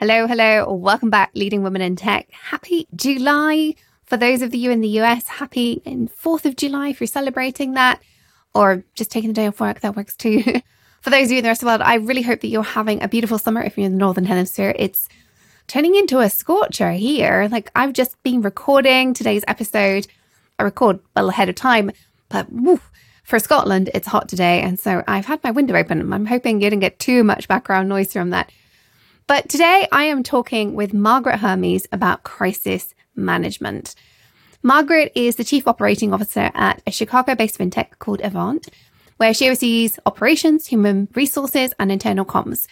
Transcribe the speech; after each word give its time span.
Hello, 0.00 0.26
hello. 0.26 0.72
Welcome 0.72 1.10
back, 1.10 1.30
Leading 1.34 1.62
Women 1.62 1.82
in 1.82 1.94
Tech. 1.94 2.30
Happy 2.30 2.88
July. 2.96 3.74
For 4.04 4.16
those 4.16 4.40
of 4.40 4.54
you 4.54 4.70
in 4.70 4.80
the 4.80 4.98
US, 5.00 5.28
happy 5.28 5.82
4th 5.84 6.46
of 6.46 6.56
July 6.56 6.88
if 6.88 7.00
you're 7.02 7.06
celebrating 7.06 7.74
that, 7.74 8.00
or 8.54 8.82
just 8.94 9.10
taking 9.10 9.28
the 9.28 9.34
day 9.34 9.46
off 9.46 9.60
work, 9.60 9.80
that 9.80 9.96
works 9.96 10.16
too. 10.16 10.42
For 11.02 11.10
those 11.10 11.26
of 11.26 11.32
you 11.32 11.36
in 11.36 11.42
the 11.42 11.50
rest 11.50 11.60
of 11.60 11.66
the 11.66 11.72
world, 11.72 11.82
I 11.82 11.96
really 11.96 12.22
hope 12.22 12.40
that 12.40 12.48
you're 12.48 12.62
having 12.62 13.02
a 13.02 13.08
beautiful 13.08 13.36
summer 13.36 13.62
if 13.62 13.76
you're 13.76 13.84
in 13.84 13.92
the 13.92 13.98
Northern 13.98 14.24
Hemisphere. 14.24 14.74
It's 14.78 15.06
turning 15.66 15.94
into 15.94 16.20
a 16.20 16.30
scorcher 16.30 16.92
here. 16.92 17.46
Like 17.52 17.70
I've 17.76 17.92
just 17.92 18.22
been 18.22 18.40
recording 18.40 19.12
today's 19.12 19.44
episode. 19.46 20.06
I 20.58 20.62
record 20.62 21.00
well 21.14 21.28
ahead 21.28 21.50
of 21.50 21.56
time, 21.56 21.90
but 22.30 22.46
for 23.22 23.38
Scotland, 23.38 23.90
it's 23.92 24.08
hot 24.08 24.30
today. 24.30 24.62
And 24.62 24.80
so 24.80 25.04
I've 25.06 25.26
had 25.26 25.44
my 25.44 25.50
window 25.50 25.76
open. 25.76 26.10
I'm 26.10 26.24
hoping 26.24 26.62
you 26.62 26.70
didn't 26.70 26.80
get 26.80 26.98
too 26.98 27.22
much 27.22 27.48
background 27.48 27.90
noise 27.90 28.14
from 28.14 28.30
that. 28.30 28.50
But 29.30 29.48
today 29.48 29.86
I 29.92 30.06
am 30.06 30.24
talking 30.24 30.74
with 30.74 30.92
Margaret 30.92 31.38
Hermes 31.38 31.86
about 31.92 32.24
crisis 32.24 32.96
management. 33.14 33.94
Margaret 34.64 35.12
is 35.14 35.36
the 35.36 35.44
Chief 35.44 35.68
Operating 35.68 36.12
Officer 36.12 36.50
at 36.52 36.82
a 36.84 36.90
Chicago 36.90 37.36
based 37.36 37.56
fintech 37.56 38.00
called 38.00 38.20
Avant, 38.22 38.66
where 39.18 39.32
she 39.32 39.46
oversees 39.46 40.00
operations, 40.04 40.66
human 40.66 41.06
resources, 41.14 41.72
and 41.78 41.92
internal 41.92 42.24
comms. 42.24 42.66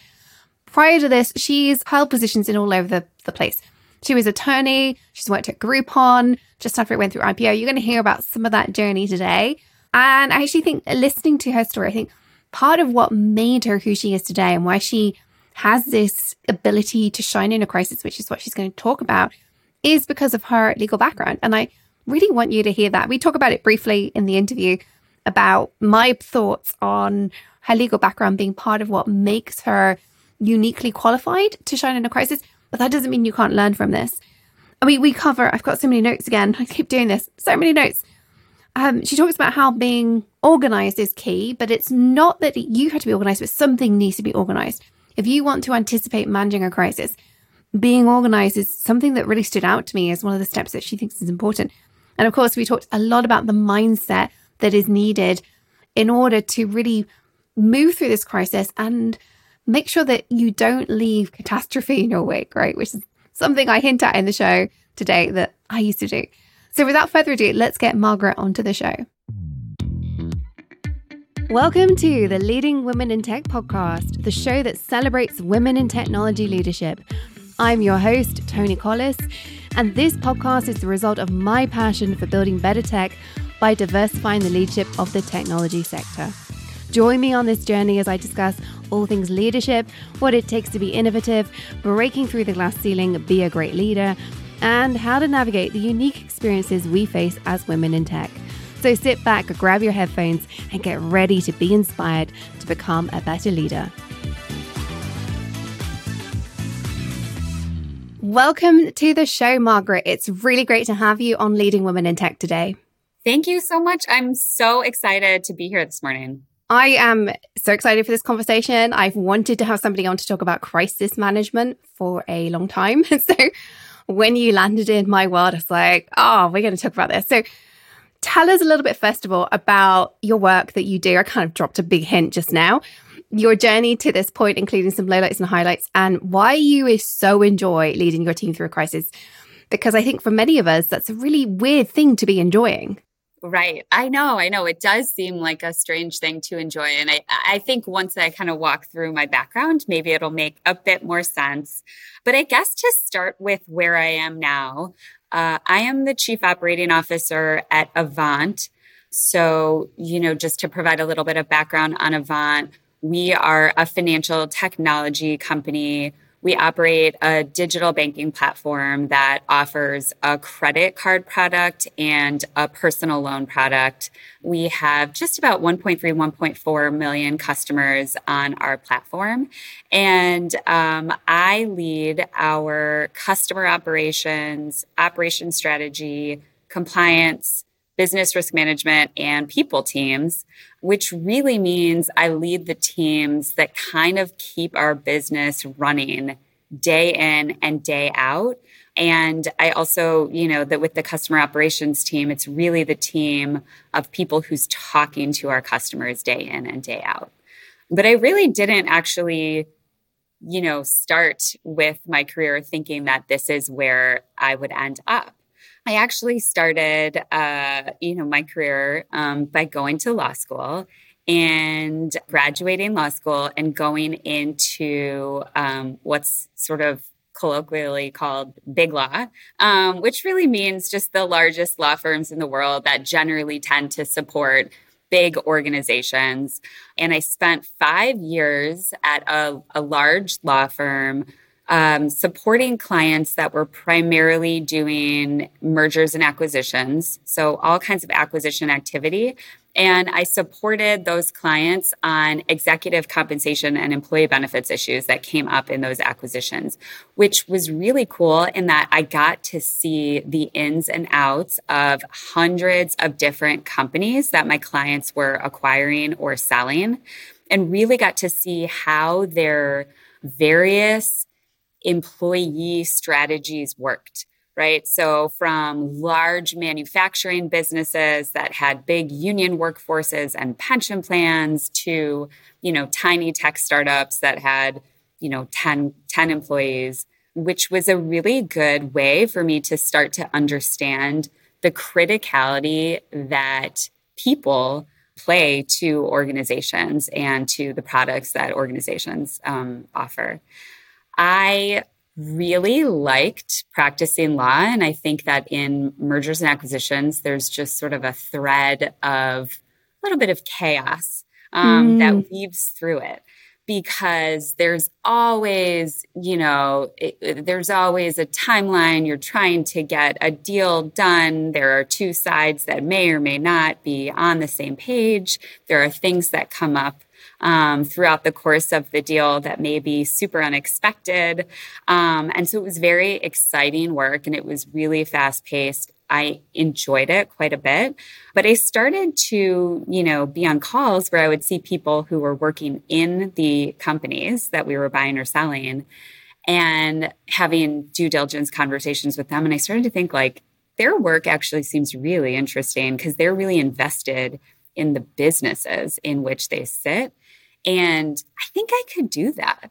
Prior 0.67 0.99
to 0.99 1.09
this, 1.09 1.33
she's 1.37 1.81
held 1.87 2.11
positions 2.11 2.49
in 2.49 2.57
all 2.57 2.75
over 2.75 2.89
the, 2.89 3.07
the 3.23 3.31
place. 3.31 3.63
She 4.03 4.17
was 4.17 4.27
attorney, 4.27 4.99
she's 5.13 5.31
worked 5.31 5.49
at 5.49 5.61
Groupon, 5.61 6.41
just 6.59 6.77
after 6.77 6.93
it 6.93 6.97
went 6.97 7.13
through 7.13 7.23
IPO. 7.23 7.57
You're 7.57 7.71
going 7.71 7.77
to 7.77 7.81
hear 7.81 8.01
about 8.01 8.25
some 8.25 8.45
of 8.45 8.51
that 8.51 8.73
journey 8.73 9.07
today. 9.07 9.59
And 9.95 10.33
I 10.33 10.43
actually 10.43 10.63
think 10.63 10.83
listening 10.89 11.39
to 11.39 11.53
her 11.53 11.63
story, 11.63 11.87
I 11.87 11.93
think 11.93 12.11
part 12.51 12.81
of 12.81 12.89
what 12.89 13.13
made 13.13 13.65
her 13.67 13.79
who 13.79 13.95
she 13.95 14.13
is 14.13 14.23
today 14.23 14.57
and 14.57 14.65
why 14.65 14.79
she 14.79 15.15
has 15.59 15.87
this 15.87 16.37
ability 16.49 17.11
to 17.11 17.21
shine 17.21 17.51
in 17.51 17.63
a 17.63 17.67
crisis, 17.67 18.05
which 18.05 18.21
is 18.21 18.31
what 18.31 18.41
she's 18.41 18.55
going 18.55 18.71
to 18.71 18.77
talk 18.77 19.01
about, 19.01 19.33
is 19.83 20.07
because 20.07 20.33
of 20.33 20.45
her 20.45 20.73
legal 20.77 20.99
background. 20.99 21.37
And 21.43 21.53
I 21.53 21.67
really 22.07 22.31
want 22.31 22.53
you 22.53 22.63
to 22.63 22.71
hear 22.71 22.91
that. 22.91 23.09
We 23.09 23.19
talk 23.19 23.35
about 23.35 23.51
it 23.51 23.65
briefly 23.65 24.13
in 24.15 24.27
the 24.27 24.37
interview 24.37 24.77
about 25.27 25.73
my 25.81 26.17
thoughts 26.21 26.75
on 26.81 27.33
her 27.63 27.75
legal 27.75 27.99
background 27.99 28.39
being 28.39 28.55
part 28.55 28.81
of 28.81 28.89
what 28.89 29.09
makes 29.09 29.63
her 29.63 29.99
uniquely 30.39 30.93
qualified 30.93 31.57
to 31.65 31.77
shine 31.77 31.97
in 31.97 32.07
a 32.07 32.09
crisis. 32.09 32.41
But 32.71 32.79
that 32.79 32.93
doesn't 32.93 33.11
mean 33.11 33.25
you 33.25 33.33
can't 33.33 33.53
learn 33.53 33.75
from 33.75 33.91
this. 33.91 34.21
I 34.81 34.87
mean, 34.87 35.01
we 35.01 35.13
cover, 35.13 35.53
I've 35.53 35.65
got 35.65 35.81
so 35.81 35.89
many 35.89 36.01
notes 36.01 36.29
again. 36.29 36.55
I 36.61 36.67
keep 36.67 36.89
doing 36.89 37.09
this, 37.09 37.29
so 37.37 37.57
many 37.57 37.73
notes. 37.73 38.05
Um, 38.77 39.05
she 39.05 39.17
talks 39.17 39.35
about 39.35 39.55
how 39.55 39.73
being 39.73 40.23
organized 40.41 41.01
is 41.01 41.13
key, 41.15 41.53
but 41.53 41.73
it's 41.73 41.91
not 41.91 42.39
that 42.43 42.57
you 42.57 42.91
have 42.91 43.01
to 43.01 43.09
be 43.09 43.13
organized, 43.13 43.41
but 43.41 43.51
something 43.51 43.99
needs 43.99 44.19
to 44.19 44.23
be 44.23 44.33
organized. 44.35 44.85
If 45.19 45.27
you 45.27 45.43
want 45.43 45.65
to 45.65 45.75
anticipate 45.75 46.29
managing 46.29 46.63
a 46.63 46.71
crisis, 46.71 47.17
being 47.79 48.07
organized 48.07 48.57
is 48.57 48.71
something 48.71 49.15
that 49.15 49.27
really 49.27 49.43
stood 49.43 49.65
out 49.65 49.85
to 49.87 49.97
me 49.97 50.13
as 50.13 50.23
one 50.23 50.33
of 50.33 50.39
the 50.39 50.47
steps 50.47 50.71
that 50.71 50.85
she 50.85 50.97
thinks 50.97 51.21
is 51.21 51.29
important. 51.29 51.73
And 52.17 52.29
of 52.29 52.33
course, 52.33 52.57
we 52.57 52.65
talked 52.65 52.87
a 52.93 53.01
lot 53.01 53.25
about 53.25 53.47
the 53.47 53.53
mindset 53.53 54.31
that 54.59 54.75
is 54.75 54.87
needed 54.87 55.43
in 55.97 56.09
order 56.09 56.41
to 56.41 56.67
really 56.67 57.05
move 57.57 57.97
through 57.97 58.11
this 58.11 58.25
crisis 58.25 58.73
and 58.77 59.19
make 59.67 59.89
sure 59.89 60.05
that 60.05 60.25
you 60.31 60.53
don't 60.53 60.89
leave 60.89 61.33
catastrophe 61.33 62.05
in 62.05 62.11
your 62.11 62.23
wake, 62.23 62.55
right? 62.55 62.77
Which 62.77 62.95
is 62.95 63.03
something 63.33 63.69
I 63.69 63.81
hint 63.81 64.05
at 64.05 64.15
in 64.15 64.25
the 64.25 64.33
show 64.33 64.69
today 64.95 65.33
that 65.33 65.57
I 65.69 65.81
used 65.81 65.99
to 65.99 66.07
do. 66.07 66.27
So 66.71 66.87
without 66.87 67.11
further 67.11 67.33
ado, 67.33 67.53
let's 67.55 67.77
get 67.77 67.97
Margaret 67.97 68.39
onto 68.39 68.63
the 68.63 68.73
show. 68.73 68.95
Welcome 71.51 71.97
to 71.97 72.29
the 72.29 72.39
Leading 72.39 72.85
Women 72.85 73.11
in 73.11 73.23
Tech 73.23 73.45
podcast, 73.45 74.23
the 74.23 74.31
show 74.31 74.63
that 74.63 74.77
celebrates 74.77 75.41
women 75.41 75.79
in 75.79 75.89
technology 75.89 76.47
leadership. 76.47 77.01
I'm 77.59 77.81
your 77.81 77.97
host, 77.97 78.47
Toni 78.47 78.77
Collis, 78.77 79.17
and 79.75 79.95
this 79.95 80.13
podcast 80.13 80.69
is 80.69 80.83
the 80.83 80.87
result 80.87 81.19
of 81.19 81.31
my 81.31 81.65
passion 81.65 82.15
for 82.17 82.27
building 82.27 82.59
better 82.59 82.83
tech 82.83 83.13
by 83.61 83.73
diversifying 83.73 84.43
the 84.43 84.51
leadership 84.51 84.87
of 84.99 85.11
the 85.15 85.23
technology 85.23 85.83
sector. 85.83 86.31
Join 86.91 87.19
me 87.19 87.33
on 87.33 87.47
this 87.47 87.65
journey 87.65 87.99
as 87.99 88.09
I 88.09 88.19
discuss 88.19 88.61
all 88.91 89.07
things 89.07 89.31
leadership, 89.31 89.89
what 90.19 90.35
it 90.35 90.49
takes 90.49 90.69
to 90.73 90.79
be 90.79 90.91
innovative, 90.91 91.51
breaking 91.81 92.27
through 92.27 92.45
the 92.45 92.53
glass 92.53 92.77
ceiling, 92.77 93.17
be 93.23 93.43
a 93.43 93.49
great 93.49 93.75
leader, 93.75 94.15
and 94.61 94.99
how 94.99 95.19
to 95.19 95.27
navigate 95.27 95.73
the 95.73 95.79
unique 95.79 96.23
experiences 96.23 96.87
we 96.87 97.07
face 97.07 97.39
as 97.47 97.67
women 97.67 97.95
in 97.95 98.05
tech. 98.05 98.31
So 98.81 98.95
sit 98.95 99.23
back, 99.25 99.47
grab 99.59 99.83
your 99.83 99.93
headphones, 99.93 100.47
and 100.71 100.83
get 100.83 101.01
ready 101.01 101.43
to 101.43 101.53
be 101.53 101.75
inspired 101.75 102.33
to 102.61 102.67
become 102.67 103.11
a 103.13 103.21
better 103.21 103.51
leader. 103.51 103.91
Welcome 108.21 108.93
to 108.93 109.15
the 109.15 109.27
show, 109.27 109.59
Margaret. 109.59 110.05
It's 110.07 110.29
really 110.29 110.65
great 110.65 110.87
to 110.87 110.95
have 110.95 111.21
you 111.21 111.37
on 111.39 111.57
Leading 111.57 111.83
Women 111.83 112.07
in 112.07 112.15
Tech 112.15 112.39
today. 112.39 112.77
Thank 113.25 113.49
you 113.49 113.61
so 113.61 113.81
much. 113.81 114.05
I'm 114.09 114.37
so 114.37 114.83
excited 114.83 115.43
to 115.45 115.55
be 115.55 115.69
here 115.69 115.85
this 115.85 116.01
morning. 116.01 116.45
I 116.71 116.89
am 116.89 117.31
so 117.57 117.73
excited 117.73 118.07
for 118.07 118.13
this 118.13 118.23
conversation. 118.23 118.93
I've 118.93 119.17
wanted 119.17 119.59
to 119.59 119.65
have 119.65 119.81
somebody 119.81 120.07
on 120.07 120.17
to 120.19 120.27
talk 120.27 120.41
about 120.41 120.61
crisis 120.61 121.19
management 121.19 121.79
for 121.95 122.25
a 122.29 122.49
long 122.51 122.69
time. 122.69 123.03
so 123.05 123.35
when 124.07 124.37
you 124.37 124.53
landed 124.53 124.89
in 124.89 125.11
my 125.11 125.27
world, 125.27 125.55
I 125.55 125.57
was 125.57 125.71
like, 125.71 126.09
oh, 126.17 126.49
we're 126.49 126.63
going 126.63 126.77
to 126.77 126.81
talk 126.81 126.93
about 126.93 127.09
this. 127.09 127.27
So 127.27 127.43
Tell 128.21 128.51
us 128.51 128.61
a 128.61 128.65
little 128.65 128.83
bit, 128.83 128.97
first 128.97 129.25
of 129.25 129.33
all, 129.33 129.49
about 129.53 130.17
your 130.23 130.39
work 130.39 130.73
that 130.73 130.85
you 130.85 130.99
do. 130.99 131.17
I 131.17 131.23
kind 131.23 131.45
of 131.45 131.55
dropped 131.55 131.79
a 131.79 131.83
big 131.83 132.05
hint 132.05 132.33
just 132.33 132.53
now. 132.53 132.81
Your 133.31 133.55
journey 133.55 133.95
to 133.97 134.13
this 134.13 134.31
point, 134.31 134.59
including 134.59 134.91
some 134.91 135.07
lowlights 135.07 135.39
and 135.39 135.49
highlights, 135.49 135.89
and 135.95 136.19
why 136.21 136.55
you 136.55 136.99
so 136.99 137.43
enjoy 137.43 137.93
leading 137.93 138.23
your 138.23 138.35
team 138.35 138.55
through 138.55 138.67
a 138.67 138.71
crisis. 138.71 139.11
Because 139.71 139.95
I 139.95 140.03
think 140.03 140.23
for 140.23 140.31
many 140.31 140.59
of 140.59 140.67
us, 140.67 140.87
that's 140.89 141.11
a 141.11 141.15
really 141.15 141.47
weird 141.47 141.89
thing 141.89 142.17
to 142.17 142.27
be 142.27 142.41
enjoying. 142.41 143.01
Right. 143.43 143.87
I 143.93 144.09
know. 144.09 144.39
I 144.39 144.49
know. 144.49 144.65
It 144.65 144.81
does 144.81 145.13
seem 145.13 145.37
like 145.37 145.63
a 145.63 145.73
strange 145.73 146.19
thing 146.19 146.41
to 146.43 146.59
enjoy. 146.59 146.87
And 146.87 147.11
I, 147.11 147.21
I 147.47 147.59
think 147.59 147.87
once 147.87 148.17
I 148.17 148.31
kind 148.31 148.51
of 148.51 148.59
walk 148.59 148.87
through 148.87 149.13
my 149.13 149.27
background, 149.27 149.85
maybe 149.87 150.11
it'll 150.11 150.31
make 150.31 150.59
a 150.67 150.75
bit 150.75 151.05
more 151.05 151.23
sense. 151.23 151.85
But 152.25 152.35
I 152.35 152.43
guess 152.43 152.75
to 152.75 152.93
start 153.05 153.37
with 153.39 153.61
where 153.67 153.97
I 153.97 154.07
am 154.07 154.41
now, 154.41 154.95
uh, 155.33 155.59
I 155.67 155.81
am 155.81 156.05
the 156.05 156.15
chief 156.15 156.43
operating 156.43 156.91
officer 156.91 157.63
at 157.71 157.91
Avant. 157.95 158.69
So, 159.11 159.91
you 159.97 160.21
know, 160.21 160.35
just 160.35 160.61
to 160.61 160.69
provide 160.69 161.01
a 161.01 161.07
little 161.07 161.25
bit 161.25 161.37
of 161.37 161.49
background 161.49 161.97
on 161.99 162.15
Avant, 162.15 162.71
we 163.01 163.33
are 163.33 163.73
a 163.77 163.87
financial 163.87 164.49
technology 164.49 165.39
company 165.39 166.13
we 166.41 166.55
operate 166.55 167.17
a 167.21 167.43
digital 167.45 167.93
banking 167.93 168.31
platform 168.31 169.09
that 169.09 169.41
offers 169.49 170.13
a 170.23 170.39
credit 170.39 170.95
card 170.95 171.27
product 171.27 171.89
and 171.99 172.45
a 172.55 172.69
personal 172.69 173.21
loan 173.21 173.47
product. 173.47 174.11
We 174.43 174.69
have 174.69 175.13
just 175.13 175.39
about 175.39 175.61
1.3, 175.61 175.99
1.4 176.01 176.97
million 176.97 177.39
customers 177.39 178.17
on 178.27 178.55
our 178.55 178.79
platform. 178.79 179.51
And 179.91 180.55
um, 180.67 181.13
I 181.27 181.65
lead 181.65 182.27
our 182.35 183.11
customer 183.15 183.67
operations, 183.67 184.85
operation 184.97 185.51
strategy, 185.51 186.43
compliance, 186.69 187.65
business 187.99 188.35
risk 188.37 188.55
management, 188.55 189.11
and 189.17 189.49
people 189.49 189.83
teams, 189.83 190.47
which 190.81 191.13
really 191.13 191.59
means 191.59 192.09
I 192.17 192.29
lead 192.29 192.67
the 192.67 192.75
teams 192.75 193.55
that 193.55 193.75
kind 193.75 194.19
of 194.19 194.39
keep 194.39 194.75
our 194.77 194.95
business 194.95 195.67
running 195.67 196.39
day 196.79 197.13
in 197.13 197.59
and 197.61 197.83
day 197.83 198.13
out. 198.15 198.59
And 198.97 199.49
I 199.59 199.71
also, 199.71 200.29
you 200.31 200.47
know, 200.47 200.65
that 200.65 200.81
with 200.81 200.95
the 200.95 201.03
customer 201.03 201.41
operations 201.41 202.05
team, 202.05 202.31
it's 202.31 202.47
really 202.47 202.85
the 202.85 202.95
team 202.95 203.63
of 203.93 204.13
people 204.13 204.43
who's 204.43 204.69
talking 204.69 205.33
to 205.33 205.49
our 205.49 205.61
customers 205.61 206.23
day 206.23 206.43
in 206.49 206.67
and 206.67 206.83
day 206.83 207.03
out. 207.05 207.33
But 207.91 208.07
I 208.07 208.13
really 208.13 208.49
didn't 208.49 208.87
actually, 208.87 209.67
you 210.41 210.61
know, 210.61 210.85
start 210.85 211.55
with 211.65 211.99
my 212.07 212.23
career 212.23 212.61
thinking 212.61 213.05
that 213.05 213.27
this 213.27 213.51
is 213.51 213.69
where 213.69 214.23
I 214.37 214.55
would 214.55 214.73
end 214.73 215.01
up. 215.07 215.35
I 215.89 215.95
actually 215.95 216.39
started, 216.39 217.23
uh, 217.33 217.93
you 217.99 218.15
know, 218.15 218.27
my 218.27 218.43
career 218.43 219.07
um, 219.11 219.47
by 219.47 219.65
going 219.65 219.97
to 220.01 220.13
law 220.13 220.35
school 220.35 220.87
and 221.27 222.15
graduating 222.29 222.93
law 222.93 223.09
school 223.09 223.51
and 223.57 223.75
going 223.75 224.13
into 224.13 225.45
um, 225.57 225.97
what's 226.03 226.51
sort 226.57 226.83
of 226.83 227.03
colloquially 227.33 228.11
called 228.11 228.53
big 228.71 228.93
law, 228.93 229.29
um, 229.61 230.03
which 230.03 230.25
really 230.25 230.47
means 230.47 230.91
just 230.91 231.15
the 231.15 231.25
largest 231.25 231.79
law 231.79 231.97
firms 231.97 232.31
in 232.31 232.39
the 232.39 232.47
world 232.47 232.85
that 232.85 233.03
generally 233.03 233.59
tend 233.59 233.91
to 233.93 234.05
support 234.05 234.71
big 235.11 235.39
organizations. 235.39 236.61
And 236.99 237.15
I 237.15 237.21
spent 237.21 237.65
five 237.65 238.19
years 238.19 238.93
at 239.03 239.23
a, 239.27 239.63
a 239.75 239.81
large 239.81 240.37
law 240.43 240.67
firm 240.67 241.25
um, 241.69 242.09
supporting 242.09 242.79
clients 242.79 243.35
that 243.35 243.53
were 243.53 243.67
primarily 243.67 244.59
doing 244.59 245.51
mergers 245.61 246.15
and 246.15 246.25
acquisitions. 246.25 247.21
So, 247.25 247.57
all 247.57 247.79
kinds 247.79 248.05
of 248.05 248.11
acquisition 248.11 248.71
activity. 248.71 249.37
And 249.77 250.11
I 250.11 250.25
supported 250.25 251.05
those 251.05 251.31
clients 251.31 251.95
on 252.03 252.43
executive 252.49 253.07
compensation 253.07 253.77
and 253.77 253.93
employee 253.93 254.27
benefits 254.27 254.73
issues 254.73 255.07
that 255.07 255.23
came 255.23 255.47
up 255.47 255.71
in 255.71 255.83
those 255.83 256.01
acquisitions, 256.01 256.79
which 257.15 257.47
was 257.47 257.71
really 257.71 258.05
cool 258.05 258.45
in 258.45 258.67
that 258.67 258.89
I 258.91 259.03
got 259.03 259.45
to 259.45 259.61
see 259.61 260.19
the 260.21 260.51
ins 260.53 260.89
and 260.89 261.07
outs 261.13 261.61
of 261.69 262.03
hundreds 262.11 262.97
of 262.99 263.17
different 263.17 263.67
companies 263.67 264.31
that 264.31 264.49
my 264.49 264.59
clients 264.59 265.15
were 265.15 265.35
acquiring 265.35 266.15
or 266.15 266.37
selling, 266.37 266.99
and 267.49 267.71
really 267.71 267.97
got 267.97 268.17
to 268.17 268.29
see 268.29 268.67
how 268.67 269.27
their 269.27 269.87
various 270.25 271.28
employee 271.89 272.85
strategies 272.85 273.77
worked 273.79 274.27
right? 274.59 274.89
So, 274.89 275.29
from 275.29 276.01
large 276.01 276.57
manufacturing 276.57 277.49
businesses 277.49 278.33
that 278.33 278.53
had 278.55 278.85
big 278.85 279.13
union 279.13 279.57
workforces 279.57 280.35
and 280.37 280.59
pension 280.59 281.01
plans 281.01 281.69
to, 281.85 282.29
you 282.61 282.73
know, 282.73 282.87
tiny 282.87 283.31
tech 283.31 283.57
startups 283.57 284.19
that 284.19 284.41
had, 284.41 284.83
you 285.21 285.29
know, 285.29 285.47
10, 285.53 285.95
10 286.09 286.31
employees, 286.33 287.07
which 287.35 287.71
was 287.71 287.87
a 287.87 287.97
really 287.97 288.43
good 288.43 288.93
way 288.95 289.27
for 289.27 289.45
me 289.45 289.61
to 289.61 289.77
start 289.77 290.13
to 290.15 290.29
understand 290.35 291.29
the 291.61 291.71
criticality 291.71 293.01
that 293.13 293.89
people 294.17 294.89
play 295.17 295.63
to 295.63 296.05
organizations 296.05 297.09
and 297.13 297.49
to 297.49 297.73
the 297.73 297.83
products 297.83 298.33
that 298.33 298.53
organizations 298.53 299.41
um, 299.45 299.87
offer. 299.95 300.41
I 301.19 301.83
really 302.17 302.85
liked 302.85 303.65
practicing 303.73 304.35
law. 304.37 304.61
And 304.61 304.83
I 304.83 304.93
think 304.93 305.25
that 305.25 305.47
in 305.51 305.93
mergers 305.99 306.41
and 306.41 306.51
acquisitions, 306.51 307.21
there's 307.21 307.49
just 307.49 307.79
sort 307.79 307.93
of 307.93 308.05
a 308.05 308.13
thread 308.13 308.95
of 309.03 309.51
a 309.51 310.07
little 310.07 310.19
bit 310.19 310.31
of 310.31 310.45
chaos 310.45 311.25
um, 311.53 311.97
mm. 311.97 311.99
that 311.99 312.31
weaves 312.31 312.73
through 312.77 312.99
it 312.99 313.23
because 313.67 314.55
there's 314.55 314.91
always, 315.05 316.05
you 316.15 316.39
know, 316.39 316.91
it, 316.97 317.45
there's 317.45 317.69
always 317.69 318.19
a 318.19 318.25
timeline. 318.25 319.07
You're 319.07 319.19
trying 319.19 319.63
to 319.65 319.83
get 319.83 320.17
a 320.23 320.31
deal 320.31 320.85
done. 320.85 321.53
There 321.53 321.79
are 321.79 321.85
two 321.85 322.15
sides 322.15 322.65
that 322.65 322.83
may 322.83 323.11
or 323.11 323.21
may 323.21 323.37
not 323.37 323.85
be 323.85 324.11
on 324.11 324.41
the 324.41 324.49
same 324.49 324.75
page. 324.75 325.39
There 325.69 325.83
are 325.83 325.91
things 325.91 326.31
that 326.31 326.51
come 326.51 326.77
up 326.77 327.03
um, 327.41 327.85
throughout 327.85 328.25
the 328.25 328.33
course 328.33 328.73
of 328.73 328.91
the 328.91 329.03
deal 329.03 329.41
that 329.41 329.61
may 329.61 329.79
be 329.79 330.05
super 330.05 330.43
unexpected. 330.43 331.47
Um, 331.87 332.33
and 332.35 332.49
so 332.49 332.59
it 332.59 332.65
was 332.65 332.79
very 332.79 333.15
exciting 333.15 333.95
work 333.95 334.27
and 334.27 334.35
it 334.35 334.45
was 334.45 334.67
really 334.73 335.05
fast 335.05 335.45
paced. 335.45 335.93
I 336.11 336.41
enjoyed 336.55 337.11
it 337.11 337.29
quite 337.29 337.53
a 337.53 337.59
bit, 337.59 337.95
but 338.35 338.47
I 338.47 338.55
started 338.55 339.17
to, 339.29 339.85
you 339.87 340.03
know, 340.03 340.25
be 340.25 340.47
on 340.47 340.59
calls 340.59 341.09
where 341.11 341.23
I 341.23 341.29
would 341.29 341.45
see 341.45 341.59
people 341.59 342.05
who 342.05 342.19
were 342.19 342.35
working 342.35 342.83
in 342.89 343.33
the 343.37 343.77
companies 343.79 344.49
that 344.49 344.67
we 344.67 344.79
were 344.79 344.89
buying 344.89 345.19
or 345.19 345.27
selling 345.27 345.85
and 346.47 347.13
having 347.29 347.83
due 347.89 348.09
diligence 348.09 348.51
conversations 348.51 349.19
with 349.19 349.29
them. 349.29 349.45
And 349.45 349.53
I 349.53 349.59
started 349.59 349.85
to 349.85 349.91
think 349.91 350.15
like 350.15 350.43
their 350.79 350.97
work 350.97 351.27
actually 351.27 351.65
seems 351.65 351.95
really 351.95 352.37
interesting 352.37 352.97
because 352.97 353.17
they're 353.17 353.35
really 353.35 353.59
invested 353.59 354.41
in 354.75 354.95
the 354.95 355.01
businesses 355.01 355.99
in 356.03 356.23
which 356.23 356.49
they 356.49 356.65
sit. 356.65 357.13
And 357.65 358.23
I 358.39 358.47
think 358.53 358.71
I 358.73 358.83
could 358.95 359.11
do 359.11 359.33
that. 359.33 359.71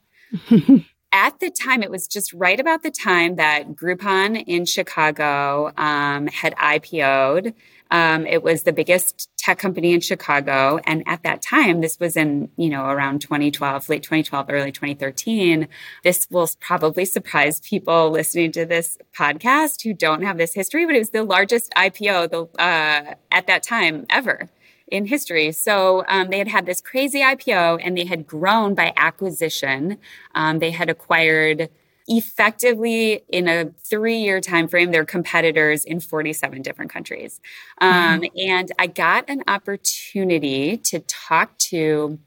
At 1.13 1.39
the 1.39 1.49
time, 1.49 1.83
it 1.83 1.89
was 1.89 2.07
just 2.07 2.33
right 2.33 2.59
about 2.59 2.83
the 2.83 2.91
time 2.91 3.37
that 3.37 3.75
Groupon 3.75 4.43
in 4.45 4.65
Chicago 4.65 5.71
um, 5.77 6.27
had 6.27 6.53
IPO'd. 6.57 7.53
Um, 7.89 8.25
it 8.25 8.43
was 8.43 8.63
the 8.63 8.73
biggest 8.73 9.29
tech 9.37 9.57
company 9.57 9.93
in 9.93 10.01
Chicago. 10.01 10.79
And 10.85 11.03
at 11.07 11.23
that 11.23 11.41
time, 11.41 11.79
this 11.79 11.99
was 11.99 12.17
in, 12.17 12.49
you 12.57 12.69
know, 12.69 12.85
around 12.85 13.21
2012, 13.21 13.87
late 13.87 14.03
2012, 14.03 14.47
early 14.49 14.71
2013. 14.73 15.69
This 16.03 16.27
will 16.29 16.49
probably 16.59 17.05
surprise 17.05 17.61
people 17.61 18.09
listening 18.11 18.51
to 18.51 18.65
this 18.65 18.97
podcast 19.17 19.83
who 19.83 19.93
don't 19.93 20.23
have 20.23 20.37
this 20.37 20.53
history, 20.53 20.85
but 20.85 20.95
it 20.95 20.99
was 20.99 21.11
the 21.11 21.23
largest 21.23 21.71
IPO 21.77 22.29
the, 22.29 22.61
uh, 22.61 23.15
at 23.31 23.47
that 23.47 23.63
time 23.63 24.05
ever 24.09 24.49
in 24.87 25.05
history. 25.05 25.51
So 25.51 26.05
um, 26.07 26.29
they 26.29 26.37
had 26.37 26.47
had 26.47 26.65
this 26.65 26.81
crazy 26.81 27.19
IPO 27.19 27.81
and 27.83 27.97
they 27.97 28.05
had 28.05 28.25
grown 28.25 28.73
by 28.73 28.93
acquisition. 28.95 29.97
Um, 30.33 30.59
they 30.59 30.71
had 30.71 30.89
acquired 30.89 31.69
effectively 32.07 33.23
in 33.27 33.49
a 33.49 33.65
three-year 33.83 34.39
time 34.39 34.67
frame 34.67 34.91
their 34.91 35.05
competitors 35.05 35.83
in 35.83 35.99
47 35.99 36.61
different 36.61 36.91
countries. 36.91 37.41
Um, 37.79 38.21
mm-hmm. 38.21 38.49
And 38.49 38.71
I 38.79 38.87
got 38.87 39.25
an 39.27 39.43
opportunity 39.47 40.77
to 40.77 40.99
talk 40.99 41.57
to 41.57 42.17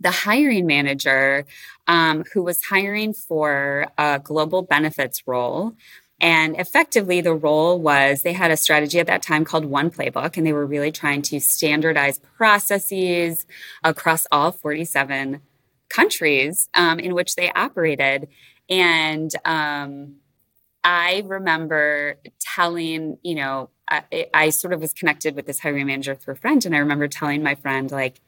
the 0.00 0.10
hiring 0.10 0.66
manager 0.66 1.46
um, 1.86 2.24
who 2.32 2.42
was 2.42 2.62
hiring 2.64 3.12
for 3.12 3.86
a 3.98 4.20
global 4.22 4.62
benefits 4.62 5.26
role 5.26 5.74
and 6.24 6.58
effectively, 6.58 7.20
the 7.20 7.34
role 7.34 7.78
was 7.78 8.22
they 8.22 8.32
had 8.32 8.50
a 8.50 8.56
strategy 8.56 8.98
at 8.98 9.06
that 9.08 9.20
time 9.20 9.44
called 9.44 9.66
One 9.66 9.90
Playbook, 9.90 10.38
and 10.38 10.46
they 10.46 10.54
were 10.54 10.64
really 10.64 10.90
trying 10.90 11.20
to 11.20 11.38
standardize 11.38 12.18
processes 12.18 13.44
across 13.82 14.26
all 14.32 14.50
47 14.50 15.42
countries 15.90 16.70
um, 16.72 16.98
in 16.98 17.12
which 17.12 17.34
they 17.34 17.52
operated. 17.52 18.28
And 18.70 19.30
um, 19.44 20.14
I 20.82 21.24
remember 21.26 22.16
telling, 22.40 23.18
you 23.22 23.34
know, 23.34 23.68
I, 23.90 24.28
I, 24.32 24.48
sort 24.48 24.72
of 24.72 24.80
was 24.80 24.94
connected 24.94 25.36
with 25.36 25.44
this 25.44 25.60
hiring 25.60 25.88
manager 25.88 26.14
through 26.14 26.32
a 26.32 26.38
friend, 26.38 26.64
and 26.64 26.74
I 26.74 26.78
remember 26.78 27.06
telling 27.06 27.42
my 27.42 27.54
friend, 27.54 27.90
like, 27.90 28.22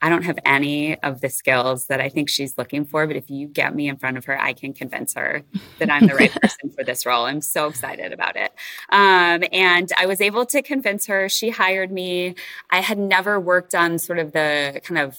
I 0.00 0.08
don't 0.08 0.22
have 0.22 0.38
any 0.44 0.96
of 1.00 1.20
the 1.20 1.28
skills 1.28 1.86
that 1.86 2.00
I 2.00 2.08
think 2.08 2.28
she's 2.28 2.56
looking 2.56 2.84
for, 2.84 3.06
but 3.06 3.16
if 3.16 3.30
you 3.30 3.48
get 3.48 3.74
me 3.74 3.88
in 3.88 3.96
front 3.96 4.16
of 4.16 4.24
her, 4.26 4.40
I 4.40 4.52
can 4.52 4.72
convince 4.72 5.14
her 5.14 5.42
that 5.78 5.90
I'm 5.90 6.06
the 6.06 6.14
right 6.14 6.32
person 6.42 6.70
for 6.70 6.84
this 6.84 7.04
role. 7.04 7.26
I'm 7.26 7.40
so 7.40 7.66
excited 7.66 8.12
about 8.12 8.36
it. 8.36 8.52
Um, 8.90 9.42
and 9.52 9.90
I 9.96 10.06
was 10.06 10.20
able 10.20 10.46
to 10.46 10.62
convince 10.62 11.06
her. 11.06 11.28
She 11.28 11.50
hired 11.50 11.90
me. 11.90 12.36
I 12.70 12.80
had 12.80 12.98
never 12.98 13.40
worked 13.40 13.74
on 13.74 13.98
sort 13.98 14.18
of 14.18 14.32
the 14.32 14.80
kind 14.84 14.98
of 14.98 15.18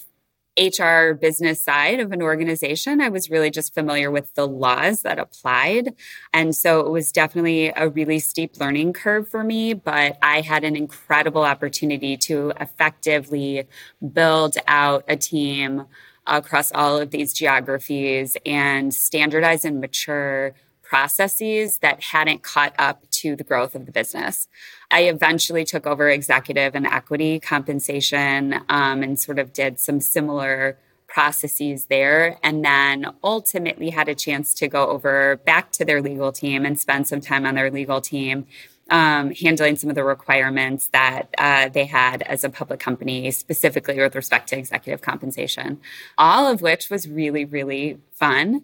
HR 0.60 1.14
business 1.14 1.64
side 1.64 2.00
of 2.00 2.12
an 2.12 2.20
organization. 2.20 3.00
I 3.00 3.08
was 3.08 3.30
really 3.30 3.50
just 3.50 3.72
familiar 3.72 4.10
with 4.10 4.34
the 4.34 4.46
laws 4.46 5.02
that 5.02 5.18
applied. 5.18 5.94
And 6.34 6.54
so 6.54 6.80
it 6.80 6.90
was 6.90 7.12
definitely 7.12 7.72
a 7.74 7.88
really 7.88 8.18
steep 8.18 8.60
learning 8.60 8.92
curve 8.92 9.28
for 9.28 9.42
me, 9.42 9.72
but 9.72 10.18
I 10.20 10.42
had 10.42 10.64
an 10.64 10.76
incredible 10.76 11.44
opportunity 11.44 12.16
to 12.18 12.52
effectively 12.60 13.66
build 14.12 14.56
out 14.66 15.04
a 15.08 15.16
team 15.16 15.86
across 16.26 16.70
all 16.72 16.98
of 16.98 17.10
these 17.10 17.32
geographies 17.32 18.36
and 18.44 18.92
standardize 18.94 19.64
and 19.64 19.80
mature 19.80 20.54
processes 20.82 21.78
that 21.78 22.02
hadn't 22.02 22.42
caught 22.42 22.74
up 22.78 23.08
to 23.22 23.36
the 23.36 23.44
growth 23.44 23.74
of 23.74 23.86
the 23.86 23.92
business. 23.92 24.48
I 24.90 25.02
eventually 25.02 25.64
took 25.64 25.86
over 25.86 26.08
executive 26.08 26.74
and 26.74 26.86
equity 26.86 27.40
compensation 27.40 28.60
um, 28.68 29.02
and 29.02 29.18
sort 29.18 29.38
of 29.38 29.52
did 29.52 29.78
some 29.78 30.00
similar 30.00 30.78
processes 31.10 31.86
there. 31.86 32.38
And 32.42 32.64
then 32.64 33.06
ultimately 33.22 33.90
had 33.90 34.08
a 34.08 34.14
chance 34.14 34.54
to 34.54 34.68
go 34.68 34.86
over 34.88 35.36
back 35.44 35.72
to 35.72 35.84
their 35.84 36.00
legal 36.00 36.32
team 36.32 36.64
and 36.64 36.78
spend 36.78 37.08
some 37.08 37.20
time 37.20 37.44
on 37.44 37.54
their 37.54 37.70
legal 37.70 38.00
team. 38.00 38.46
Um, 38.92 39.30
handling 39.30 39.76
some 39.76 39.88
of 39.88 39.94
the 39.94 40.02
requirements 40.02 40.88
that 40.88 41.28
uh, 41.38 41.68
they 41.68 41.84
had 41.84 42.22
as 42.22 42.42
a 42.42 42.50
public 42.50 42.80
company, 42.80 43.30
specifically 43.30 43.96
with 44.00 44.16
respect 44.16 44.48
to 44.48 44.58
executive 44.58 45.00
compensation, 45.00 45.80
all 46.18 46.50
of 46.50 46.60
which 46.60 46.90
was 46.90 47.08
really, 47.08 47.44
really 47.44 48.00
fun. 48.14 48.62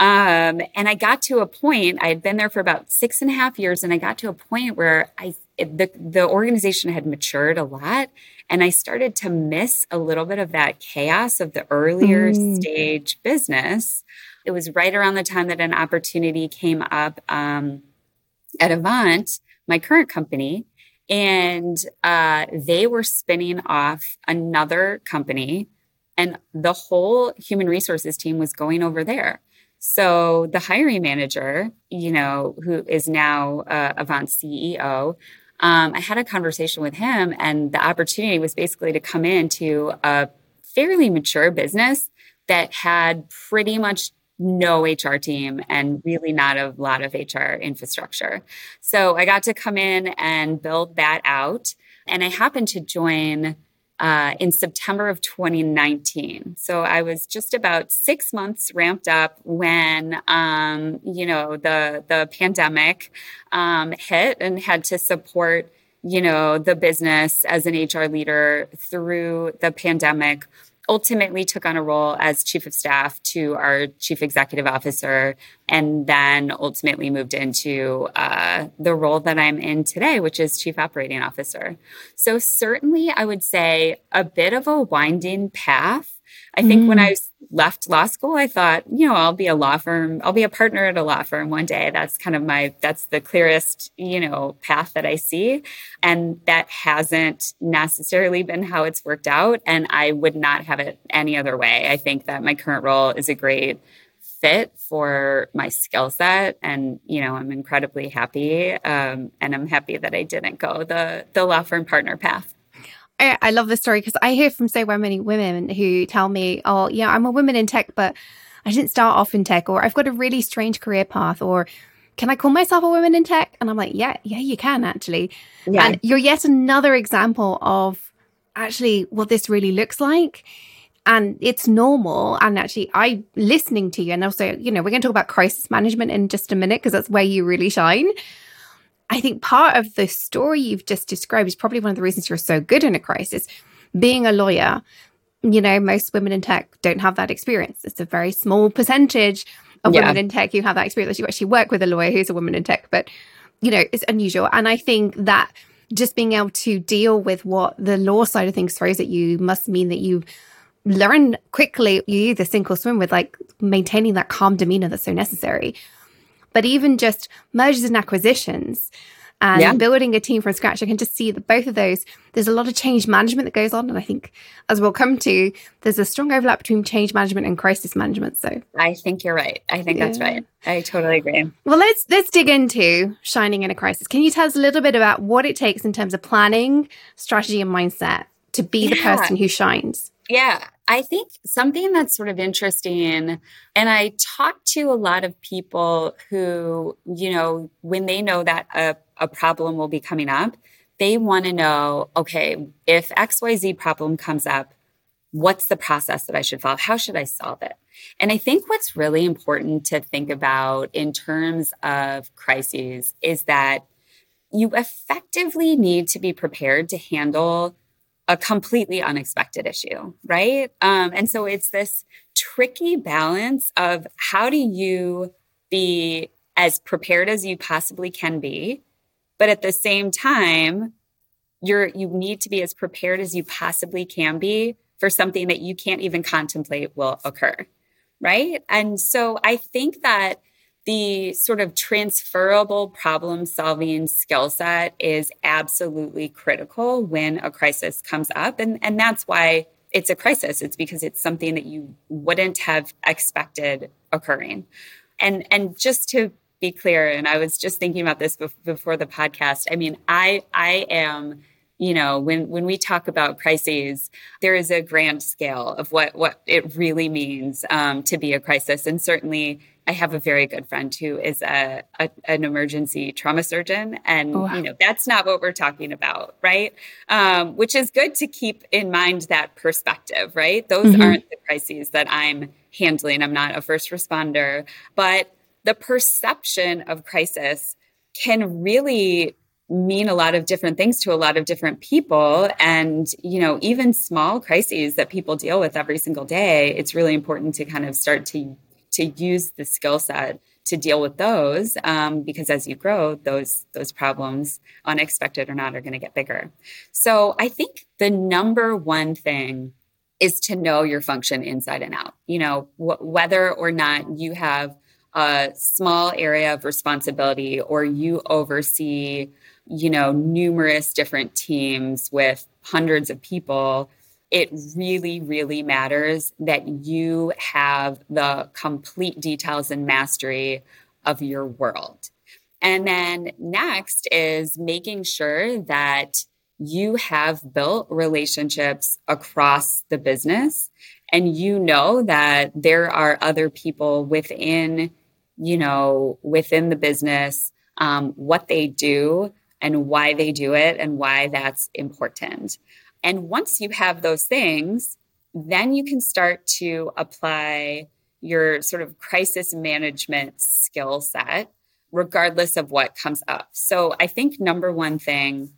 Um, 0.00 0.62
and 0.74 0.88
I 0.88 0.94
got 0.94 1.20
to 1.22 1.40
a 1.40 1.46
point, 1.46 1.98
I 2.00 2.08
had 2.08 2.22
been 2.22 2.38
there 2.38 2.48
for 2.48 2.58
about 2.58 2.90
six 2.90 3.20
and 3.20 3.30
a 3.30 3.34
half 3.34 3.58
years, 3.58 3.84
and 3.84 3.92
I 3.92 3.98
got 3.98 4.16
to 4.18 4.28
a 4.28 4.32
point 4.32 4.76
where 4.76 5.12
I 5.18 5.34
the 5.58 5.90
the 5.94 6.26
organization 6.26 6.90
had 6.90 7.06
matured 7.06 7.58
a 7.58 7.64
lot 7.64 8.08
and 8.50 8.64
I 8.64 8.70
started 8.70 9.14
to 9.16 9.30
miss 9.30 9.86
a 9.90 9.98
little 9.98 10.24
bit 10.24 10.40
of 10.40 10.50
that 10.52 10.80
chaos 10.80 11.38
of 11.38 11.52
the 11.52 11.66
earlier 11.70 12.32
mm. 12.32 12.56
stage 12.56 13.22
business. 13.22 14.02
It 14.44 14.50
was 14.50 14.74
right 14.74 14.94
around 14.94 15.14
the 15.14 15.22
time 15.22 15.46
that 15.48 15.60
an 15.60 15.72
opportunity 15.72 16.48
came 16.48 16.82
up 16.90 17.20
um, 17.28 17.84
at 18.58 18.72
Avant, 18.72 19.38
my 19.68 19.78
current 19.78 20.08
company, 20.08 20.66
and 21.08 21.76
uh, 22.02 22.46
they 22.52 22.88
were 22.88 23.04
spinning 23.04 23.60
off 23.66 24.16
another 24.26 25.00
company, 25.04 25.68
and 26.16 26.38
the 26.52 26.72
whole 26.72 27.32
human 27.36 27.68
resources 27.68 28.16
team 28.16 28.38
was 28.38 28.52
going 28.52 28.82
over 28.82 29.04
there. 29.04 29.40
So 29.80 30.46
the 30.52 30.58
hiring 30.58 31.00
manager, 31.00 31.70
you 31.88 32.12
know, 32.12 32.54
who 32.62 32.84
is 32.86 33.08
now 33.08 33.60
uh, 33.60 33.94
Avant 33.96 34.28
CEO, 34.28 35.16
um, 35.60 35.92
I 35.94 36.00
had 36.00 36.18
a 36.18 36.24
conversation 36.24 36.82
with 36.82 36.94
him, 36.94 37.34
and 37.38 37.72
the 37.72 37.82
opportunity 37.82 38.38
was 38.38 38.54
basically 38.54 38.92
to 38.92 39.00
come 39.00 39.24
into 39.24 39.92
a 40.04 40.28
fairly 40.62 41.08
mature 41.08 41.50
business 41.50 42.10
that 42.46 42.74
had 42.74 43.30
pretty 43.30 43.78
much 43.78 44.12
no 44.38 44.84
HR 44.84 45.16
team 45.16 45.62
and 45.68 46.02
really 46.04 46.32
not 46.32 46.58
a 46.58 46.74
lot 46.76 47.02
of 47.02 47.14
HR 47.14 47.54
infrastructure. 47.54 48.42
So 48.80 49.16
I 49.16 49.24
got 49.24 49.42
to 49.44 49.54
come 49.54 49.78
in 49.78 50.08
and 50.18 50.60
build 50.60 50.96
that 50.96 51.22
out. 51.24 51.74
And 52.06 52.22
I 52.22 52.28
happened 52.28 52.68
to 52.68 52.80
join 52.80 53.56
uh, 54.00 54.34
in 54.40 54.50
September 54.50 55.08
of 55.08 55.20
2019. 55.20 56.56
So 56.58 56.82
I 56.82 57.02
was 57.02 57.26
just 57.26 57.52
about 57.52 57.92
six 57.92 58.32
months 58.32 58.74
ramped 58.74 59.06
up 59.06 59.38
when 59.44 60.20
um, 60.26 61.00
you 61.04 61.26
know 61.26 61.56
the 61.56 62.02
the 62.08 62.28
pandemic 62.36 63.12
um, 63.52 63.92
hit 63.98 64.38
and 64.40 64.58
had 64.58 64.84
to 64.84 64.98
support 64.98 65.70
you 66.02 66.22
know 66.22 66.56
the 66.56 66.74
business 66.74 67.44
as 67.44 67.66
an 67.66 67.74
HR 67.74 68.06
leader 68.06 68.70
through 68.76 69.52
the 69.60 69.70
pandemic 69.70 70.46
ultimately 70.90 71.44
took 71.44 71.64
on 71.64 71.76
a 71.76 71.82
role 71.82 72.16
as 72.18 72.42
chief 72.42 72.66
of 72.66 72.74
staff 72.74 73.22
to 73.22 73.54
our 73.54 73.86
chief 74.00 74.22
executive 74.22 74.66
officer, 74.66 75.36
and 75.68 76.08
then 76.08 76.50
ultimately 76.50 77.08
moved 77.10 77.32
into 77.32 78.08
uh, 78.16 78.66
the 78.76 78.94
role 78.94 79.20
that 79.20 79.38
I'm 79.38 79.60
in 79.60 79.84
today, 79.84 80.18
which 80.18 80.40
is 80.40 80.58
chief 80.58 80.80
operating 80.80 81.22
officer. 81.22 81.78
So, 82.16 82.40
certainly, 82.40 83.08
I 83.08 83.24
would 83.24 83.44
say 83.44 84.00
a 84.10 84.24
bit 84.24 84.52
of 84.52 84.66
a 84.66 84.82
winding 84.82 85.50
path. 85.50 86.19
I 86.54 86.62
think 86.62 86.84
mm. 86.84 86.88
when 86.88 86.98
I 86.98 87.14
left 87.50 87.88
law 87.88 88.06
school, 88.06 88.36
I 88.36 88.46
thought, 88.46 88.84
you 88.90 89.06
know, 89.06 89.14
I'll 89.14 89.32
be 89.32 89.46
a 89.46 89.54
law 89.54 89.76
firm, 89.76 90.20
I'll 90.22 90.32
be 90.32 90.42
a 90.42 90.48
partner 90.48 90.86
at 90.86 90.96
a 90.96 91.02
law 91.02 91.22
firm 91.22 91.50
one 91.50 91.66
day. 91.66 91.90
That's 91.90 92.18
kind 92.18 92.36
of 92.36 92.42
my, 92.42 92.74
that's 92.80 93.06
the 93.06 93.20
clearest, 93.20 93.92
you 93.96 94.20
know, 94.20 94.56
path 94.60 94.92
that 94.94 95.06
I 95.06 95.16
see. 95.16 95.62
And 96.02 96.40
that 96.46 96.68
hasn't 96.68 97.54
necessarily 97.60 98.42
been 98.42 98.62
how 98.62 98.84
it's 98.84 99.04
worked 99.04 99.26
out. 99.26 99.60
And 99.66 99.86
I 99.90 100.12
would 100.12 100.36
not 100.36 100.64
have 100.64 100.80
it 100.80 100.98
any 101.08 101.36
other 101.36 101.56
way. 101.56 101.88
I 101.88 101.96
think 101.96 102.26
that 102.26 102.42
my 102.42 102.54
current 102.54 102.84
role 102.84 103.10
is 103.10 103.28
a 103.28 103.34
great 103.34 103.80
fit 104.40 104.72
for 104.76 105.48
my 105.54 105.68
skill 105.68 106.08
set 106.08 106.58
and 106.62 106.98
you 107.06 107.20
know 107.20 107.34
i'm 107.34 107.52
incredibly 107.52 108.08
happy 108.08 108.72
um, 108.72 109.30
and 109.40 109.54
i'm 109.54 109.66
happy 109.66 109.96
that 109.96 110.14
i 110.14 110.22
didn't 110.22 110.58
go 110.58 110.82
the 110.82 111.26
the 111.34 111.44
law 111.44 111.62
firm 111.62 111.84
partner 111.84 112.16
path 112.16 112.54
I, 113.20 113.38
I 113.42 113.50
love 113.50 113.68
this 113.68 113.80
story 113.80 114.00
because 114.00 114.16
I 114.22 114.32
hear 114.32 114.50
from 114.50 114.68
so 114.68 114.84
many 114.86 115.20
women 115.20 115.68
who 115.68 116.06
tell 116.06 116.28
me, 116.28 116.62
oh, 116.64 116.88
yeah, 116.88 117.10
I'm 117.10 117.26
a 117.26 117.30
woman 117.30 117.54
in 117.54 117.66
tech, 117.66 117.94
but 117.94 118.14
I 118.64 118.72
didn't 118.72 118.90
start 118.90 119.16
off 119.16 119.34
in 119.34 119.44
tech, 119.44 119.68
or 119.68 119.84
I've 119.84 119.94
got 119.94 120.08
a 120.08 120.12
really 120.12 120.42
strange 120.42 120.80
career 120.80 121.04
path, 121.04 121.40
or 121.42 121.66
can 122.16 122.30
I 122.30 122.36
call 122.36 122.50
myself 122.50 122.84
a 122.84 122.88
woman 122.88 123.14
in 123.14 123.24
tech? 123.24 123.56
And 123.60 123.70
I'm 123.70 123.76
like, 123.76 123.92
yeah, 123.94 124.16
yeah, 124.22 124.38
you 124.38 124.56
can 124.56 124.84
actually. 124.84 125.30
Yeah. 125.66 125.86
And 125.86 126.00
you're 126.02 126.18
yet 126.18 126.44
another 126.44 126.94
example 126.94 127.58
of 127.62 128.12
actually 128.56 129.02
what 129.10 129.28
this 129.28 129.48
really 129.48 129.72
looks 129.72 130.00
like. 130.00 130.44
And 131.06 131.38
it's 131.40 131.66
normal. 131.66 132.36
And 132.42 132.58
actually, 132.58 132.90
I 132.92 133.22
listening 133.36 133.90
to 133.92 134.02
you, 134.02 134.12
and 134.12 134.22
also, 134.22 134.54
you 134.56 134.70
know, 134.70 134.82
we're 134.82 134.90
going 134.90 135.00
to 135.00 135.08
talk 135.08 135.12
about 135.12 135.28
crisis 135.28 135.70
management 135.70 136.10
in 136.10 136.28
just 136.28 136.52
a 136.52 136.54
minute 136.56 136.82
because 136.82 136.92
that's 136.92 137.08
where 137.08 137.22
you 137.22 137.44
really 137.44 137.70
shine. 137.70 138.10
I 139.10 139.20
think 139.20 139.42
part 139.42 139.76
of 139.76 139.94
the 139.96 140.06
story 140.06 140.60
you've 140.60 140.86
just 140.86 141.08
described 141.08 141.48
is 141.48 141.56
probably 141.56 141.80
one 141.80 141.90
of 141.90 141.96
the 141.96 142.02
reasons 142.02 142.30
you're 142.30 142.38
so 142.38 142.60
good 142.60 142.84
in 142.84 142.94
a 142.94 143.00
crisis. 143.00 143.48
Being 143.98 144.24
a 144.24 144.32
lawyer, 144.32 144.82
you 145.42 145.60
know, 145.60 145.80
most 145.80 146.12
women 146.12 146.32
in 146.32 146.40
tech 146.40 146.80
don't 146.80 147.00
have 147.00 147.16
that 147.16 147.30
experience. 147.30 147.84
It's 147.84 148.00
a 148.00 148.04
very 148.04 148.30
small 148.30 148.70
percentage 148.70 149.44
of 149.82 149.94
yeah. 149.94 150.02
women 150.02 150.16
in 150.16 150.28
tech 150.28 150.52
who 150.52 150.62
have 150.62 150.76
that 150.76 150.86
experience. 150.86 151.16
That 151.16 151.22
you 151.22 151.26
actually 151.26 151.48
work 151.48 151.72
with 151.72 151.82
a 151.82 151.86
lawyer 151.86 152.12
who's 152.12 152.30
a 152.30 152.34
woman 152.34 152.54
in 152.54 152.62
tech, 152.62 152.86
but 152.90 153.10
you 153.60 153.70
know, 153.70 153.82
it's 153.92 154.04
unusual. 154.08 154.48
And 154.52 154.68
I 154.68 154.76
think 154.76 155.16
that 155.16 155.50
just 155.92 156.14
being 156.14 156.32
able 156.32 156.50
to 156.50 156.78
deal 156.78 157.20
with 157.20 157.44
what 157.44 157.74
the 157.78 157.96
law 157.96 158.24
side 158.24 158.48
of 158.48 158.54
things 158.54 158.74
throws 158.74 159.00
at 159.00 159.08
you 159.08 159.38
must 159.38 159.68
mean 159.68 159.88
that 159.88 159.98
you 159.98 160.22
learn 160.84 161.36
quickly. 161.50 162.02
You 162.06 162.30
either 162.30 162.44
sink 162.44 162.70
or 162.70 162.76
swim 162.76 162.98
with 162.98 163.10
like 163.10 163.36
maintaining 163.60 164.14
that 164.14 164.28
calm 164.28 164.56
demeanor 164.56 164.88
that's 164.88 165.02
so 165.02 165.12
necessary. 165.12 165.74
But 166.52 166.64
even 166.64 166.98
just 166.98 167.28
mergers 167.52 167.84
and 167.84 167.96
acquisitions 167.96 168.90
and 169.42 169.60
yeah. 169.60 169.72
building 169.72 170.14
a 170.14 170.20
team 170.20 170.42
from 170.42 170.52
scratch, 170.52 170.82
I 170.82 170.86
can 170.86 170.98
just 170.98 171.16
see 171.16 171.30
that 171.30 171.46
both 171.46 171.66
of 171.66 171.74
those, 171.74 172.04
there's 172.32 172.48
a 172.48 172.52
lot 172.52 172.68
of 172.68 172.74
change 172.74 173.06
management 173.06 173.46
that 173.46 173.54
goes 173.54 173.72
on. 173.72 173.88
And 173.88 173.96
I 173.96 174.02
think, 174.02 174.32
as 174.68 174.80
we'll 174.80 174.92
come 174.92 175.16
to, 175.18 175.50
there's 175.80 175.98
a 175.98 176.04
strong 176.04 176.30
overlap 176.30 176.58
between 176.58 176.84
change 176.84 177.14
management 177.14 177.46
and 177.46 177.56
crisis 177.56 177.96
management. 177.96 178.36
So 178.36 178.60
I 178.76 178.94
think 178.94 179.24
you're 179.24 179.34
right. 179.34 179.62
I 179.70 179.82
think 179.82 179.98
yeah. 179.98 180.06
that's 180.06 180.20
right. 180.20 180.44
I 180.66 180.82
totally 180.82 181.16
agree. 181.16 181.50
Well, 181.64 181.78
let's 181.78 182.04
let's 182.10 182.30
dig 182.30 182.50
into 182.50 183.16
shining 183.22 183.62
in 183.62 183.70
a 183.70 183.74
crisis. 183.74 184.06
Can 184.06 184.22
you 184.22 184.30
tell 184.30 184.46
us 184.46 184.56
a 184.56 184.60
little 184.60 184.82
bit 184.82 184.94
about 184.94 185.22
what 185.22 185.46
it 185.46 185.56
takes 185.56 185.84
in 185.84 185.92
terms 185.92 186.12
of 186.12 186.20
planning, 186.20 186.88
strategy, 187.16 187.62
and 187.62 187.70
mindset 187.70 188.26
to 188.52 188.62
be 188.62 188.88
yeah. 188.88 188.90
the 188.90 189.00
person 189.00 189.36
who 189.36 189.48
shines? 189.48 190.12
Yeah. 190.28 190.64
I 190.90 191.02
think 191.02 191.30
something 191.46 191.92
that's 191.92 192.16
sort 192.16 192.28
of 192.28 192.40
interesting, 192.40 193.38
and 193.76 193.88
I 193.88 194.12
talk 194.18 194.64
to 194.70 194.90
a 194.90 194.98
lot 194.98 195.22
of 195.22 195.40
people 195.40 196.16
who, 196.28 196.98
you 197.04 197.30
know, 197.30 197.70
when 197.80 198.06
they 198.06 198.20
know 198.20 198.42
that 198.42 198.66
a, 198.74 198.96
a 199.16 199.28
problem 199.28 199.76
will 199.76 199.86
be 199.86 200.00
coming 200.00 200.28
up, 200.28 200.56
they 200.98 201.16
want 201.16 201.44
to 201.44 201.52
know, 201.52 202.10
okay, 202.16 202.72
if 202.88 203.10
XYZ 203.10 203.78
problem 203.78 204.16
comes 204.16 204.48
up, 204.48 204.74
what's 205.30 205.68
the 205.68 205.76
process 205.76 206.24
that 206.26 206.34
I 206.34 206.42
should 206.42 206.60
follow? 206.60 206.76
How 206.76 206.96
should 206.96 207.14
I 207.14 207.22
solve 207.22 207.62
it? 207.62 207.74
And 208.18 208.32
I 208.32 208.36
think 208.36 208.68
what's 208.68 208.96
really 208.96 209.24
important 209.24 209.86
to 209.86 210.00
think 210.00 210.28
about 210.28 210.90
in 210.92 211.12
terms 211.12 211.72
of 211.84 212.34
crises 212.34 213.14
is 213.22 213.44
that 213.44 213.86
you 214.52 214.72
effectively 214.74 215.76
need 215.76 216.08
to 216.08 216.18
be 216.18 216.32
prepared 216.32 216.88
to 216.88 216.98
handle 216.98 217.76
a 218.30 218.36
completely 218.36 219.02
unexpected 219.02 219.66
issue, 219.66 220.14
right? 220.24 220.70
Um, 220.80 221.10
and 221.12 221.28
so 221.28 221.46
it's 221.46 221.70
this 221.70 222.04
tricky 222.36 222.94
balance 222.94 223.72
of 223.76 224.06
how 224.16 224.48
do 224.48 224.56
you 224.56 225.34
be 225.68 226.30
as 226.56 226.78
prepared 226.78 227.28
as 227.28 227.44
you 227.44 227.56
possibly 227.56 228.08
can 228.08 228.38
be, 228.38 228.84
but 229.36 229.48
at 229.48 229.62
the 229.62 229.72
same 229.72 230.12
time, 230.12 230.92
you're 231.60 231.88
you 231.88 232.06
need 232.06 232.40
to 232.42 232.48
be 232.48 232.62
as 232.62 232.72
prepared 232.72 233.18
as 233.18 233.34
you 233.34 233.42
possibly 233.42 234.04
can 234.04 234.38
be 234.38 234.76
for 234.98 235.10
something 235.10 235.48
that 235.48 235.58
you 235.58 235.74
can't 235.74 236.00
even 236.00 236.22
contemplate 236.22 236.96
will 236.96 237.20
occur, 237.24 237.56
right? 238.20 238.62
And 238.68 239.00
so 239.00 239.40
I 239.42 239.56
think 239.56 240.02
that 240.02 240.36
the 240.90 241.32
sort 241.34 241.60
of 241.60 241.76
transferable 241.76 242.88
problem 242.88 243.46
solving 243.46 244.08
skill 244.08 244.50
set 244.50 244.92
is 244.98 245.30
absolutely 245.44 246.28
critical 246.28 247.04
when 247.04 247.38
a 247.38 247.50
crisis 247.52 248.02
comes 248.02 248.28
up. 248.34 248.58
And, 248.58 248.76
and 248.82 248.98
that's 248.98 249.22
why 249.28 249.68
it's 249.92 250.10
a 250.10 250.16
crisis. 250.16 250.62
It's 250.62 250.74
because 250.74 251.04
it's 251.04 251.22
something 251.22 251.54
that 251.54 251.64
you 251.64 251.94
wouldn't 252.08 252.58
have 252.58 252.92
expected 253.06 253.92
occurring. 254.10 254.66
And, 255.20 255.46
and 255.52 255.78
just 255.78 256.08
to 256.08 256.32
be 256.60 256.72
clear, 256.72 257.08
and 257.08 257.28
I 257.28 257.38
was 257.38 257.56
just 257.56 257.78
thinking 257.78 258.02
about 258.02 258.18
this 258.18 258.36
before 258.64 258.96
the 258.96 259.06
podcast. 259.06 259.68
I 259.70 259.76
mean, 259.76 259.96
I, 260.08 260.42
I 260.52 260.86
am 260.90 261.42
you 261.78 261.94
know 261.94 262.20
when 262.20 262.48
when 262.48 262.66
we 262.66 262.76
talk 262.76 263.08
about 263.08 263.38
crises 263.38 264.10
there 264.42 264.54
is 264.54 264.70
a 264.70 264.82
grand 264.82 265.22
scale 265.22 265.68
of 265.68 265.90
what 265.92 266.14
what 266.14 266.42
it 266.46 266.76
really 266.76 267.08
means 267.08 267.64
um, 267.70 268.02
to 268.02 268.18
be 268.18 268.34
a 268.34 268.38
crisis 268.38 268.86
and 268.86 269.00
certainly 269.00 269.60
I 269.90 269.92
have 269.92 270.14
a 270.14 270.20
very 270.20 270.46
good 270.46 270.68
friend 270.68 270.94
who 270.94 271.18
is 271.18 271.42
a, 271.42 271.82
a 271.98 272.08
an 272.24 272.44
emergency 272.44 273.10
trauma 273.10 273.42
surgeon, 273.42 273.98
and 274.04 274.36
oh, 274.36 274.42
wow. 274.42 274.54
you 274.54 274.62
know 274.62 274.76
that's 274.78 275.08
not 275.08 275.26
what 275.26 275.42
we're 275.42 275.50
talking 275.50 275.92
about, 275.92 276.36
right? 276.42 276.72
Um, 277.08 277.56
which 277.56 277.74
is 277.74 277.90
good 277.90 278.14
to 278.16 278.28
keep 278.28 278.62
in 278.70 278.92
mind 278.92 279.22
that 279.22 279.56
perspective, 279.56 280.36
right? 280.36 280.68
Those 280.68 280.92
mm-hmm. 280.92 281.02
aren't 281.02 281.28
the 281.28 281.38
crises 281.44 281.90
that 281.90 282.06
I'm 282.08 282.52
handling. 282.78 283.20
I'm 283.20 283.32
not 283.32 283.58
a 283.58 283.60
first 283.60 283.90
responder, 283.90 284.64
but 284.94 285.34
the 285.64 285.74
perception 285.74 286.82
of 286.82 287.04
crisis 287.04 287.74
can 288.14 288.62
really 288.62 289.34
mean 289.68 290.08
a 290.08 290.14
lot 290.14 290.36
of 290.36 290.46
different 290.46 290.76
things 290.76 291.00
to 291.00 291.12
a 291.12 291.18
lot 291.18 291.36
of 291.36 291.46
different 291.46 291.80
people 291.80 292.48
and 292.60 293.08
you 293.24 293.40
know 293.40 293.58
even 293.60 293.92
small 293.92 294.40
crises 294.40 294.96
that 294.96 295.08
people 295.08 295.36
deal 295.36 295.60
with 295.60 295.76
every 295.76 295.96
single 295.96 296.24
day 296.24 296.74
it's 296.74 296.92
really 296.92 297.14
important 297.14 297.54
to 297.54 297.64
kind 297.64 297.86
of 297.86 297.94
start 297.94 298.26
to 298.26 298.56
to 298.92 299.04
use 299.04 299.52
the 299.52 299.64
skill 299.64 299.98
set 299.98 300.40
to 300.66 300.76
deal 300.76 301.00
with 301.00 301.16
those 301.16 301.76
um, 301.84 302.22
because 302.22 302.48
as 302.50 302.66
you 302.66 302.76
grow 302.76 303.16
those 303.16 303.66
those 303.72 303.92
problems 303.92 304.60
unexpected 304.84 305.48
or 305.48 305.54
not 305.54 305.74
are 305.74 305.80
going 305.80 305.92
to 305.92 305.98
get 305.98 306.14
bigger. 306.14 306.50
So 306.92 307.34
i 307.38 307.48
think 307.48 307.86
the 307.98 308.10
number 308.10 308.76
one 308.76 309.14
thing 309.14 309.72
is 310.20 310.38
to 310.38 310.54
know 310.54 310.82
your 310.82 311.00
function 311.00 311.42
inside 311.42 311.82
and 311.82 311.94
out. 311.94 312.14
You 312.26 312.38
know 312.38 312.68
wh- 312.76 313.02
whether 313.02 313.50
or 313.50 313.72
not 313.72 314.18
you 314.18 314.32
have 314.34 314.76
a 315.14 315.50
small 315.56 316.12
area 316.16 316.54
of 316.54 316.64
responsibility 316.64 317.60
or 317.60 317.84
you 317.84 318.22
oversee 318.26 319.30
you 319.66 319.90
know 319.90 320.12
numerous 320.12 320.92
different 320.92 321.34
teams 321.34 322.10
with 322.12 322.46
hundreds 322.62 323.10
of 323.10 323.20
people 323.20 323.90
it 324.30 324.50
really, 324.76 325.20
really 325.20 325.62
matters 325.62 326.32
that 326.38 326.68
you 326.68 327.32
have 327.38 327.98
the 328.08 328.48
complete 328.52 329.20
details 329.20 329.70
and 329.70 329.86
mastery 329.86 330.62
of 331.04 331.20
your 331.22 331.46
world. 331.46 332.10
And 332.62 332.86
then 332.86 333.32
next 333.38 334.06
is 334.12 334.58
making 334.58 335.04
sure 335.04 335.60
that 335.62 336.24
you 336.58 336.96
have 336.96 337.54
built 337.54 337.86
relationships 337.90 338.98
across 339.08 339.82
the 339.88 339.96
business 339.96 340.70
and 341.10 341.34
you 341.34 341.58
know 341.58 342.02
that 342.02 342.52
there 342.54 342.90
are 342.90 343.18
other 343.22 343.48
people 343.48 344.04
within 344.04 344.90
you 345.38 345.56
know 345.56 346.18
within 346.22 346.68
the 346.68 346.76
business 346.76 347.50
um, 347.78 348.10
what 348.10 348.48
they 348.48 348.66
do 348.66 349.32
and 349.62 349.86
why 349.86 350.12
they 350.12 350.32
do 350.32 350.54
it 350.54 350.76
and 350.78 350.98
why 350.98 351.28
that's 351.28 351.70
important 351.72 352.58
and 353.02 353.28
once 353.28 353.60
you 353.60 353.70
have 353.70 354.02
those 354.02 354.24
things 354.24 354.96
then 355.34 355.72
you 355.72 355.84
can 355.84 356.00
start 356.00 356.46
to 356.46 356.90
apply 356.96 357.86
your 358.20 358.60
sort 358.62 358.82
of 358.82 358.98
crisis 358.98 359.54
management 359.54 360.40
skill 360.40 361.00
set 361.00 361.52
regardless 361.92 362.56
of 362.56 362.70
what 362.70 362.94
comes 362.94 363.22
up. 363.28 363.48
So 363.52 363.94
i 364.00 364.06
think 364.06 364.40
number 364.40 364.72
one 364.72 364.98
thing 364.98 365.52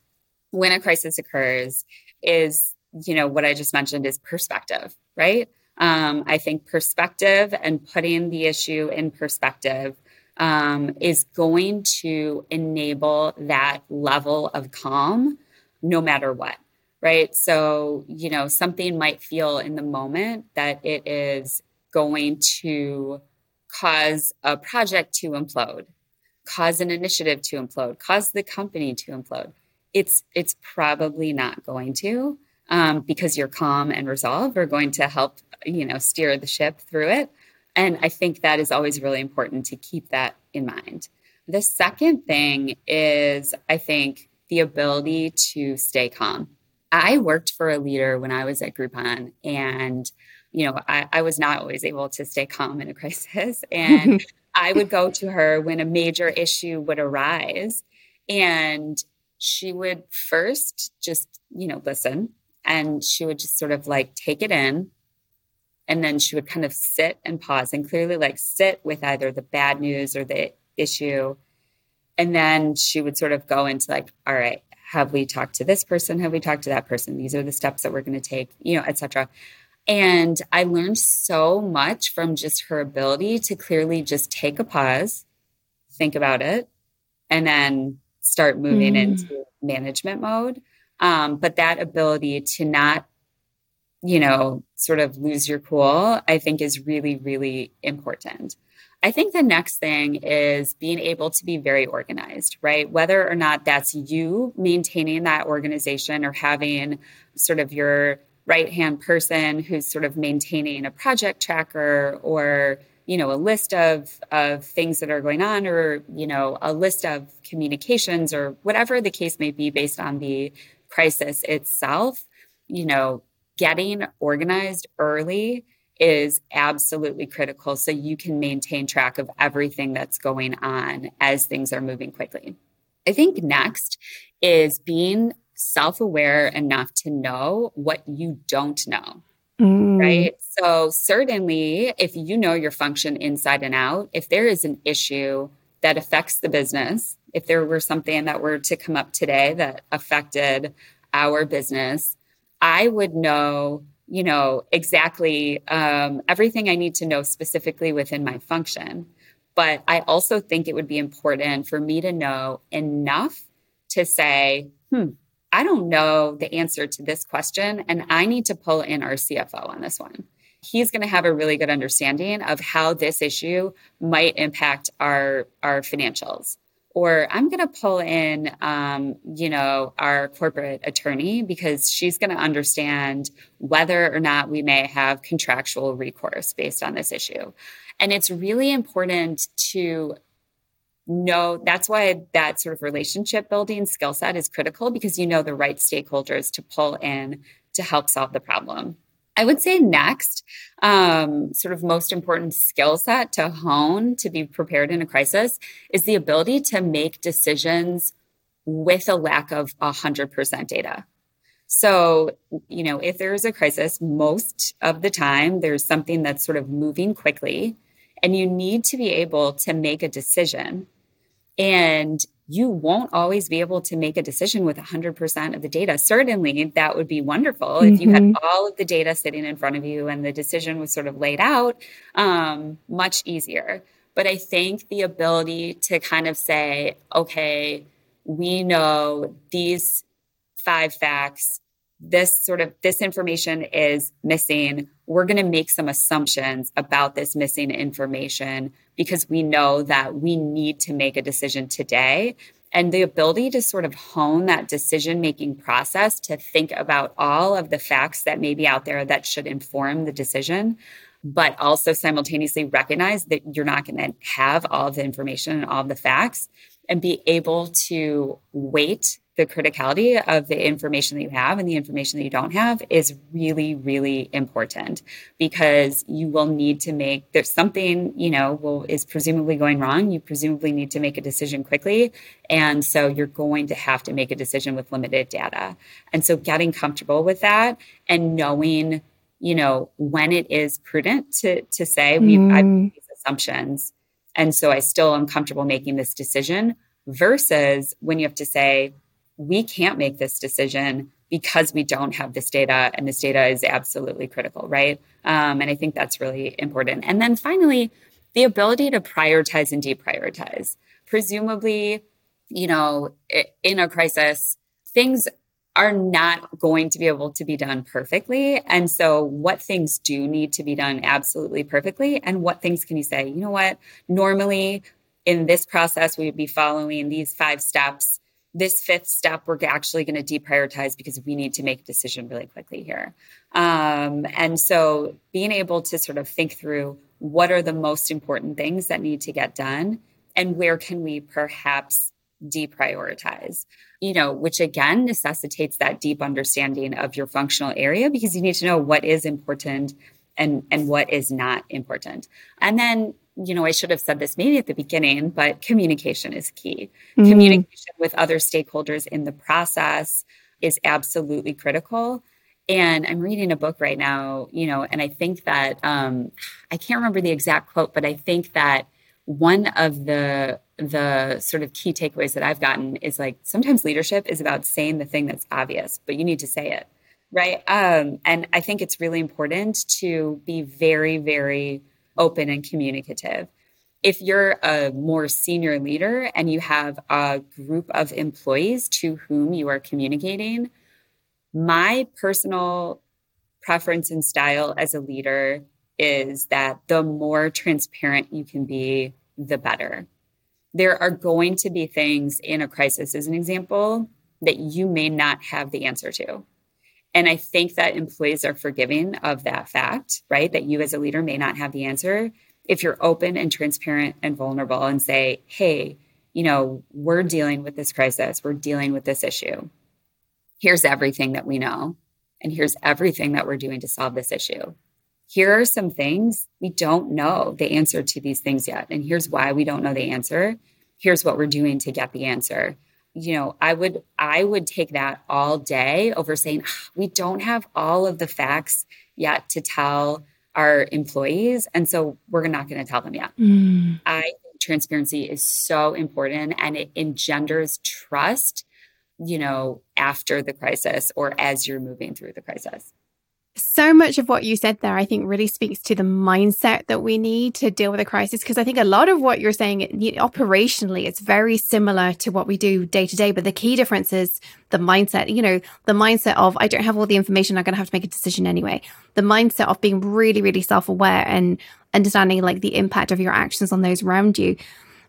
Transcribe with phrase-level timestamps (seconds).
[0.51, 1.85] when a crisis occurs
[2.23, 2.75] is
[3.07, 5.49] you know what i just mentioned is perspective right?
[5.79, 9.97] Um, i think perspective and putting the issue in perspective
[10.39, 15.39] um, is going to enable that level of calm
[15.83, 16.57] no matter what
[17.03, 17.35] right?
[17.35, 23.21] So you know something might feel in the moment that it is going to
[23.69, 25.87] cause a project to implode
[26.45, 29.53] cause an initiative to implode cause the company to implode.
[29.93, 35.09] It's it's probably not going to um, because your calm and resolve are going to
[35.09, 37.31] help you know steer the ship through it.
[37.75, 41.09] And i think that is always really important to keep that in mind.
[41.49, 46.49] The second thing is i think the ability to stay calm
[46.93, 50.13] i worked for a leader when i was at groupon and
[50.53, 54.25] you know i, I was not always able to stay calm in a crisis and
[54.55, 57.83] i would go to her when a major issue would arise
[58.29, 59.03] and
[59.43, 62.29] she would first just, you know, listen
[62.65, 64.91] and she would just sort of like take it in.
[65.89, 69.33] And then she would kind of sit and pause and clearly like sit with either
[69.33, 71.35] the bad news or the issue.
[72.17, 75.65] And then she would sort of go into like, all right, have we talked to
[75.65, 76.21] this person?
[76.21, 77.17] Have we talked to that person?
[77.17, 79.27] These are the steps that we're going to take, you know, etc.
[79.89, 85.25] And I learned so much from just her ability to clearly just take a pause,
[85.91, 86.69] think about it,
[87.31, 89.03] and then start moving mm.
[89.03, 90.61] into management mode.
[91.01, 93.07] Um, but that ability to not,
[94.03, 98.57] you know, sort of lose your cool, I think is really, really important.
[99.03, 102.89] I think the next thing is being able to be very organized, right?
[102.89, 107.01] Whether or not that's you maintaining that organization or having
[107.35, 113.17] sort of your right hand person who's sort of maintaining a project tracker or you
[113.17, 117.05] know a list of of things that are going on or you know a list
[117.05, 120.53] of communications or whatever the case may be based on the
[120.88, 122.25] crisis itself
[122.69, 123.23] you know
[123.57, 125.65] getting organized early
[126.00, 131.72] is absolutely critical so you can maintain track of everything that's going on as things
[131.72, 132.57] are moving quickly
[133.07, 133.98] i think next
[134.40, 139.22] is being self-aware enough to know what you don't know
[139.62, 140.00] Mm.
[140.00, 140.35] Right.
[140.40, 145.50] So, certainly, if you know your function inside and out, if there is an issue
[145.83, 149.83] that affects the business, if there were something that were to come up today that
[149.92, 150.74] affected
[151.14, 152.16] our business,
[152.61, 158.38] I would know, you know, exactly um, everything I need to know specifically within my
[158.38, 159.07] function.
[159.55, 163.43] But I also think it would be important for me to know enough
[163.91, 165.11] to say, hmm,
[165.53, 169.12] I don't know the answer to this question, and I need to pull in our
[169.12, 170.25] CFO on this one.
[170.65, 175.49] He's going to have a really good understanding of how this issue might impact our,
[175.62, 176.57] our financials.
[176.94, 182.31] Or I'm going to pull in, um, you know, our corporate attorney because she's going
[182.31, 187.52] to understand whether or not we may have contractual recourse based on this issue.
[187.98, 190.16] And it's really important to
[191.07, 195.42] know that's why that sort of relationship building skill set is critical because you know
[195.42, 197.42] the right stakeholders to pull in
[197.74, 198.96] to help solve the problem.
[199.37, 200.45] I would say next,
[200.83, 205.59] um, sort of most important skill set to hone to be prepared in a crisis
[205.90, 208.12] is the ability to make decisions
[208.64, 211.07] with a lack of 100% data.
[211.66, 212.37] So,
[212.68, 216.59] you know, if there is a crisis, most of the time there's something that's sort
[216.59, 217.77] of moving quickly
[218.23, 220.87] and you need to be able to make a decision.
[221.59, 225.97] And you won't always be able to make a decision with 100% of the data.
[225.97, 227.95] Certainly, that would be wonderful mm-hmm.
[227.95, 228.45] if you had mm-hmm.
[228.45, 231.17] all of the data sitting in front of you and the decision was sort of
[231.17, 231.83] laid out,
[232.15, 233.83] um, much easier.
[234.15, 237.87] But I think the ability to kind of say, okay,
[238.25, 240.05] we know these
[240.57, 241.62] five facts
[242.03, 247.35] this sort of this information is missing we're going to make some assumptions about this
[247.35, 252.37] missing information because we know that we need to make a decision today.
[252.73, 257.57] And the ability to sort of hone that decision making process to think about all
[257.57, 260.79] of the facts that may be out there that should inform the decision
[261.25, 265.67] but also simultaneously recognize that you're not going to have all of the information and
[265.67, 266.49] all of the facts
[266.88, 271.77] and be able to wait the criticality of the information that you have and the
[271.77, 275.03] information that you don't have is really really important
[275.38, 280.11] because you will need to make there's something you know will is presumably going wrong.
[280.11, 282.12] You presumably need to make a decision quickly.
[282.51, 285.77] And so you're going to have to make a decision with limited data.
[286.12, 289.03] And so getting comfortable with that and knowing
[289.40, 292.53] you know when it is prudent to to say we mm.
[292.53, 293.92] i've made these assumptions.
[294.35, 298.95] And so i still am comfortable making this decision versus when you have to say
[299.48, 303.64] we can't make this decision because we don't have this data and this data is
[303.64, 305.00] absolutely critical right?
[305.24, 307.05] Um, and i think that's really important.
[307.07, 307.90] And then finally
[308.35, 310.76] the ability to prioritize and deprioritize.
[311.07, 312.05] Presumably
[312.48, 313.14] you know
[313.62, 315.26] in a crisis things
[315.74, 318.61] are not going to be able to be done perfectly.
[318.66, 322.98] And so what things do need to be done absolutely perfectly and what things can
[322.98, 323.78] you say you know what?
[324.09, 324.83] Normally
[325.24, 328.20] in this process we would be following these five steps
[328.55, 332.29] this fifth step we're actually going to deprioritize because we need to make a decision
[332.29, 333.15] really quickly here.
[333.53, 338.57] Um, and so being able to sort of think through what are the most important
[338.57, 340.01] things that need to get done
[340.37, 342.12] and where can we perhaps
[342.45, 343.67] deprioritize
[344.01, 348.55] you know which again necessitates that deep understanding of your functional area because you need
[348.55, 349.95] to know what is important
[350.37, 352.29] and and what is not important.
[352.59, 356.33] And then you know, I should have said this maybe at the beginning, but communication
[356.33, 356.90] is key.
[357.16, 357.31] Mm-hmm.
[357.31, 360.25] Communication with other stakeholders in the process
[360.61, 362.23] is absolutely critical.
[362.68, 366.31] And I'm reading a book right now, you know, and I think that um,
[366.71, 368.87] I can't remember the exact quote, but I think that
[369.25, 374.27] one of the the sort of key takeaways that I've gotten is like sometimes leadership
[374.27, 376.87] is about saying the thing that's obvious, but you need to say it,
[377.31, 377.62] right?
[377.68, 381.83] Um, and I think it's really important to be very, very
[382.16, 383.48] open and communicative.
[384.03, 389.53] If you're a more senior leader and you have a group of employees to whom
[389.53, 390.70] you are communicating,
[391.55, 393.01] my personal
[393.62, 395.64] preference and style as a leader
[395.98, 400.07] is that the more transparent you can be, the better.
[400.75, 405.09] There are going to be things in a crisis, as an example, that you may
[405.09, 406.44] not have the answer to.
[407.14, 410.51] And I think that employees are forgiving of that fact, right?
[410.51, 412.33] That you as a leader may not have the answer.
[412.64, 415.98] If you're open and transparent and vulnerable and say, hey,
[416.33, 419.68] you know, we're dealing with this crisis, we're dealing with this issue.
[420.59, 421.96] Here's everything that we know,
[422.40, 424.75] and here's everything that we're doing to solve this issue.
[425.27, 428.87] Here are some things we don't know the answer to these things yet.
[428.90, 430.59] And here's why we don't know the answer.
[430.98, 432.77] Here's what we're doing to get the answer
[433.14, 437.40] you know i would i would take that all day over saying ah, we don't
[437.40, 442.83] have all of the facts yet to tell our employees and so we're not going
[442.85, 444.01] to tell them yet mm.
[444.07, 448.64] i think transparency is so important and it engenders trust
[449.18, 452.92] you know after the crisis or as you're moving through the crisis
[453.55, 457.03] so much of what you said there, I think, really speaks to the mindset that
[457.03, 458.41] we need to deal with a crisis.
[458.41, 462.47] Because I think a lot of what you're saying operationally, it's very similar to what
[462.47, 463.31] we do day to day.
[463.31, 466.97] But the key difference is the mindset, you know, the mindset of, I don't have
[466.97, 468.81] all the information, I'm going to have to make a decision anyway.
[469.15, 471.59] The mindset of being really, really self aware and
[471.93, 474.57] understanding like the impact of your actions on those around you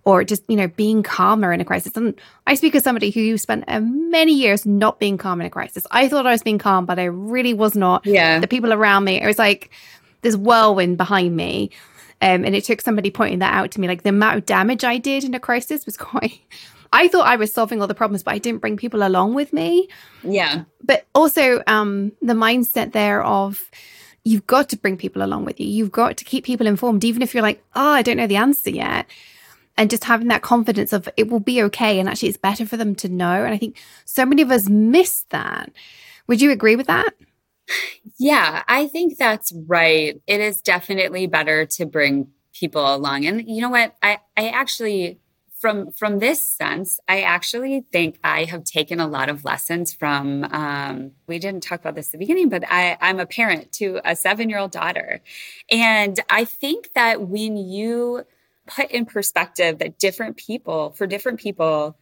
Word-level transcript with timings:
or 0.06 0.24
just, 0.24 0.44
you 0.48 0.56
know, 0.56 0.68
being 0.68 1.02
calmer 1.02 1.54
in 1.54 1.62
a 1.62 1.66
crisis. 1.66 1.96
And 1.96 2.20
I 2.46 2.56
speak 2.56 2.76
as 2.76 2.84
somebody 2.84 3.10
who 3.10 3.38
spent 3.38 3.64
uh, 3.68 3.80
many 3.80 4.34
years 4.34 4.66
not 4.66 5.00
being 5.00 5.18
calm 5.18 5.40
in 5.40 5.48
a 5.48 5.50
crisis. 5.50 5.88
I 5.92 6.10
thought 6.10 6.28
I 6.28 6.32
was 6.32 6.44
being 6.44 6.58
calm, 6.58 6.86
but 6.86 7.00
I 7.00 7.06
really 7.06 7.54
was 7.54 7.76
not. 7.76 8.06
Yeah. 8.06 8.40
The 8.40 8.48
people 8.48 8.74
around 8.74 9.06
me, 9.06 9.22
it 9.22 9.26
was 9.26 9.40
like 9.40 9.72
this 10.22 10.36
whirlwind 10.36 10.98
behind 10.98 11.36
me. 11.36 11.72
Um, 12.22 12.46
and 12.46 12.56
it 12.56 12.66
took 12.66 12.82
somebody 12.82 13.12
pointing 13.12 13.40
that 13.40 13.54
out 13.54 13.72
to 13.72 13.82
me. 13.82 13.88
Like 13.88 14.04
the 14.04 14.10
amount 14.10 14.38
of 14.38 14.46
damage 14.46 14.84
I 14.84 14.98
did 14.98 15.24
in 15.24 15.34
a 15.34 15.40
crisis 15.40 15.86
was 15.86 15.98
quite. 15.98 16.42
I 16.92 17.08
thought 17.08 17.26
I 17.26 17.38
was 17.38 17.52
solving 17.52 17.82
all 17.82 17.88
the 17.88 17.96
problems, 17.96 18.24
but 18.24 18.34
I 18.34 18.38
didn't 18.38 18.62
bring 18.62 18.78
people 18.78 19.08
along 19.08 19.34
with 19.34 19.54
me. 19.54 19.88
Yeah. 20.22 20.66
But 20.84 21.08
also 21.16 21.64
um, 21.66 22.12
the 22.22 22.34
mindset 22.34 22.92
there 22.92 23.24
of 23.24 23.72
you've 24.24 24.46
got 24.48 24.70
to 24.70 24.78
bring 24.78 24.98
people 24.98 25.24
along 25.24 25.46
with 25.46 25.60
you. 25.60 25.68
You've 25.68 25.92
got 25.92 26.18
to 26.18 26.26
keep 26.26 26.46
people 26.46 26.68
informed, 26.68 27.04
even 27.04 27.22
if 27.22 27.34
you're 27.34 27.42
like, 27.42 27.64
oh, 27.76 27.90
I 27.90 28.04
don't 28.04 28.18
know 28.18 28.28
the 28.28 28.36
answer 28.36 28.70
yet 28.70 29.08
and 29.78 29.90
just 29.90 30.04
having 30.04 30.28
that 30.28 30.42
confidence 30.42 30.94
of 30.94 31.10
it 31.18 31.30
will 31.30 31.40
be 31.40 31.62
okay 31.64 32.00
and 32.00 32.08
actually 32.08 32.30
it's 32.30 32.38
better 32.38 32.66
for 32.66 32.78
them 32.78 32.96
to 32.96 33.10
know. 33.10 33.44
And 33.44 33.54
i 33.54 33.58
think 33.58 33.82
so 34.06 34.26
many 34.26 34.42
of 34.42 34.52
us 34.52 34.70
miss 34.70 35.26
that. 35.30 35.72
Would 36.28 36.42
you 36.42 36.52
agree 36.52 36.76
with 36.76 36.88
that? 36.88 37.14
Yeah 38.20 38.64
i 38.68 38.88
think 38.88 39.18
that's 39.18 39.54
right. 39.68 40.22
It 40.28 40.40
is 40.40 40.62
definitely 40.62 41.28
better 41.28 41.66
to 41.66 41.86
bring 41.86 42.28
people 42.54 42.96
along. 42.96 43.26
And 43.26 43.48
you 43.48 43.62
know 43.62 43.70
what? 43.70 43.96
I 44.02 44.20
i 44.38 44.50
actually 44.50 45.20
from 45.64 45.92
from 45.94 46.20
this 46.20 46.42
sense 46.46 47.00
i 47.08 47.22
actually 47.22 47.86
think 47.90 48.20
i 48.22 48.44
have 48.44 48.66
taken 48.66 49.00
a 49.00 49.08
lot 49.08 49.30
of 49.30 49.46
lessons 49.46 49.94
from 49.94 50.44
um, 50.52 51.12
we 51.26 51.40
didn't 51.40 51.64
talk 51.64 51.80
about 51.80 51.96
this 51.96 52.08
at 52.08 52.12
the 52.12 52.18
beginning 52.18 52.50
but 52.50 52.66
i 52.70 52.98
i'm 53.00 53.18
a 53.18 53.26
parent 53.26 53.72
to 53.72 54.02
a 54.04 54.14
seven 54.14 54.50
year 54.50 54.60
old 54.60 54.72
daughter. 54.72 55.22
And 55.72 56.20
i 56.30 56.44
think 56.44 56.90
that 56.96 57.22
when 57.22 57.56
you 57.56 58.26
put 58.68 58.92
in 58.92 59.06
perspective 59.06 59.80
that 59.80 60.00
different 60.00 60.38
people, 60.38 60.92
for 60.92 61.08
different 61.08 61.40
people, 61.40 61.98